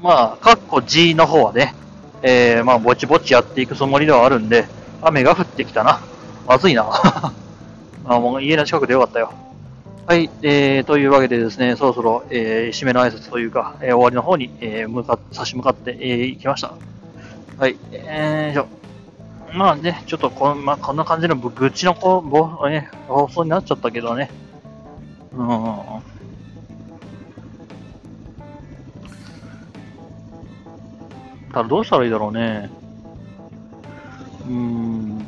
[0.00, 1.74] まあ、かっこ G の方はね、
[2.22, 4.66] えー、まあ、ぼちぼちやっていくつもりではあるんで、
[5.02, 6.00] 雨が降ってきたな。
[6.46, 6.86] まずいな。
[8.04, 9.32] あもう家の近くでよかったよ。
[10.06, 16.74] はい、えー、というわけでですね、そろそろ、えー、締めの挨拶というか、えー、終わりの方に、えー、向か差し向かって、えー、行きました。
[17.58, 18.66] はい、えー、じゃ
[19.52, 24.30] まあね、ちょっとこ,、まあ、こんな感じの愚痴のこぼ、ね、放送になっちゃったけどね。
[25.32, 26.15] うん。
[31.56, 32.68] ただどうしたらいいだろうね。
[34.46, 35.24] うーん。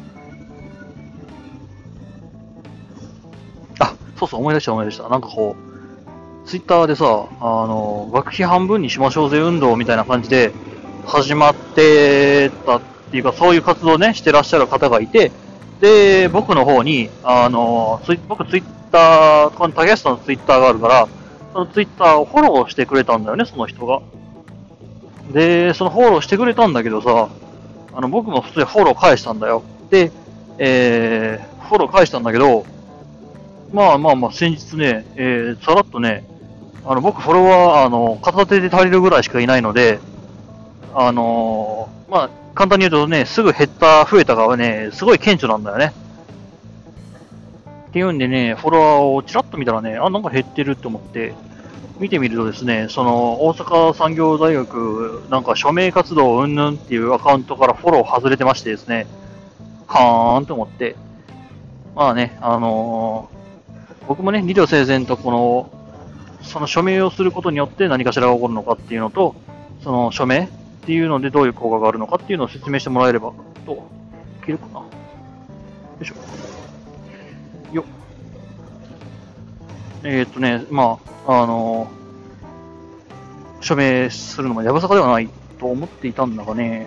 [3.79, 5.09] あ、そうそう、思い出した思い出した。
[5.09, 5.57] なんかこ
[6.45, 10.53] う、ツイッターでさ、あの、学費半分にしましょうぜ運動みたいな感じで
[11.07, 12.81] 始まってたっ
[13.11, 15.33] ていうか、そういう活動ね、してらっしゃる方がいて、
[15.81, 21.09] で、僕の方に、あの、ツイ僕ツイッター、この竹安さんのツイッターがあるから、
[21.55, 24.03] そのツイッターをフォローしてくれたんだよね、その人が。
[25.33, 27.29] で、そのフォローしてくれたんだけどさ、
[27.95, 29.63] あの、僕も普通にフォロー返したんだよ。
[29.91, 30.13] で、
[30.59, 32.65] えー、フォロー返したんだけど、
[33.73, 36.25] まあまあまあ、先日ね、えー、さらっとね、
[36.85, 39.99] あの、僕フォロワー、あの、片手で足りるぐらいしかいないので、
[40.95, 45.93] あのーまあ、簡単に言うとね、すぐ減った、増えたがね、すごい顕著なんだよね。
[47.89, 51.35] っていうんでね、フォロワーをちらっと見たらね、あ、なんか減ってると思って、
[51.99, 59.07] 見てみるとですね、その、大阪産業大学、なんか署名活動うんぬんっていうアカウントからフォロー外れてましてですね、
[59.87, 60.97] はーんと思って、
[61.95, 63.39] まあね、あのー
[64.09, 65.71] 僕もね、理路整然とこの、
[66.43, 69.37] その署名をすることによって何かしらが起こるのかっていうのと、
[69.85, 70.49] その署名っ
[70.87, 73.33] ていうのでどういう効果があるのかっていうのを説明してもらえれば
[73.67, 73.87] と、
[74.43, 74.87] いけるかなよ
[76.01, 76.48] いしょ。
[80.05, 81.91] えー、っとね、まあ、あの
[83.61, 86.87] 署名するのもやぶさかではないと思っていたんだがね、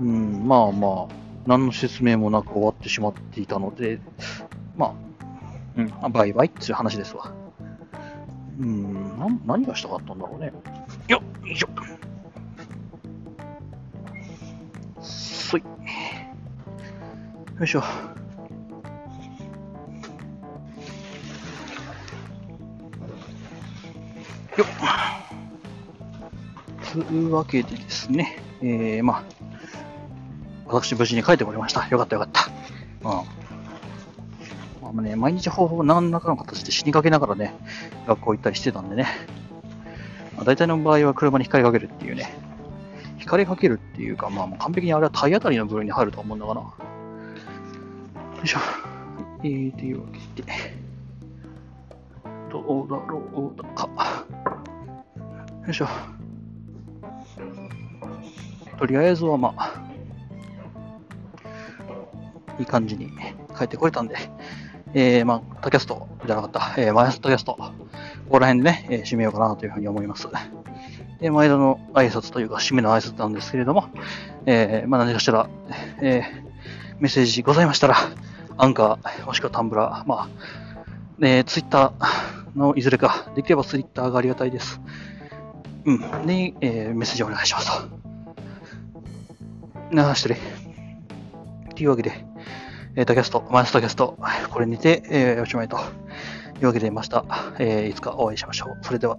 [0.00, 1.14] うん、まあまあ、
[1.46, 3.98] 何の説明もなく終わってしまっていたので、
[4.76, 4.94] まあ、
[5.76, 7.32] うん、バイバイっていう話ですわ。
[8.58, 10.52] うん、な何がしたかったんだろうね。
[11.08, 11.68] よっ、よいしょ。
[15.00, 15.62] そい。
[15.62, 15.68] よ
[17.64, 17.82] いしょ。
[24.56, 24.68] よっ。
[26.92, 29.24] というわけでですね、えー、まあ、
[30.66, 31.86] 私無事に帰ってこれました。
[31.88, 32.48] よかったよかった。
[33.08, 34.94] うん。
[34.94, 37.54] まあね、毎日方法何らかの形で死にかけながらね、
[38.06, 39.06] 学校行ったりしてたんでね。
[40.36, 42.34] まあ、大体の場合は車に光かけるっていうね。
[43.18, 46.60] 光かけるっていうか、まあ完璧にあれは体当たりの部類に入ると思うんだがな。
[46.60, 46.72] よ
[48.42, 48.58] いしょ。
[49.42, 50.85] えー、というわけで。
[52.62, 53.88] どうだろうか。
[55.64, 55.88] よいしょ。
[58.78, 59.82] とりあえずはまあ、
[62.58, 63.10] いい感じに
[63.56, 64.16] 帰ってこれたんで、
[64.94, 67.72] えー、まあ、タキャストじゃなかった、えー、マイナスタキャスト、こ
[68.30, 70.28] こら辺でね、えー締めようかなというふうに思います。
[71.20, 73.88] で、毎度の挨拶というか、締めの挨拶なんですけれども、
[74.46, 75.48] えー、まあ何かしら、
[76.00, 77.96] えー、メッセージございましたら、
[78.58, 80.28] アンカー、もしくはタンブラー、まあ、
[81.20, 84.80] え、ツイッターのいずれか、できればツイッターがありがたいです。
[85.84, 86.26] うん。
[86.26, 87.96] に、えー、メッセージをお願いしますと。
[89.90, 90.36] なあ、失礼。
[91.74, 92.24] というわけで、
[92.96, 94.18] えー、タキャスト、毎朝タキャスト、
[94.50, 95.80] これにて、えー、おしまいとい
[96.62, 97.24] うわけで、また、
[97.58, 98.84] えー、いつかお会いしましょう。
[98.84, 99.18] それでは。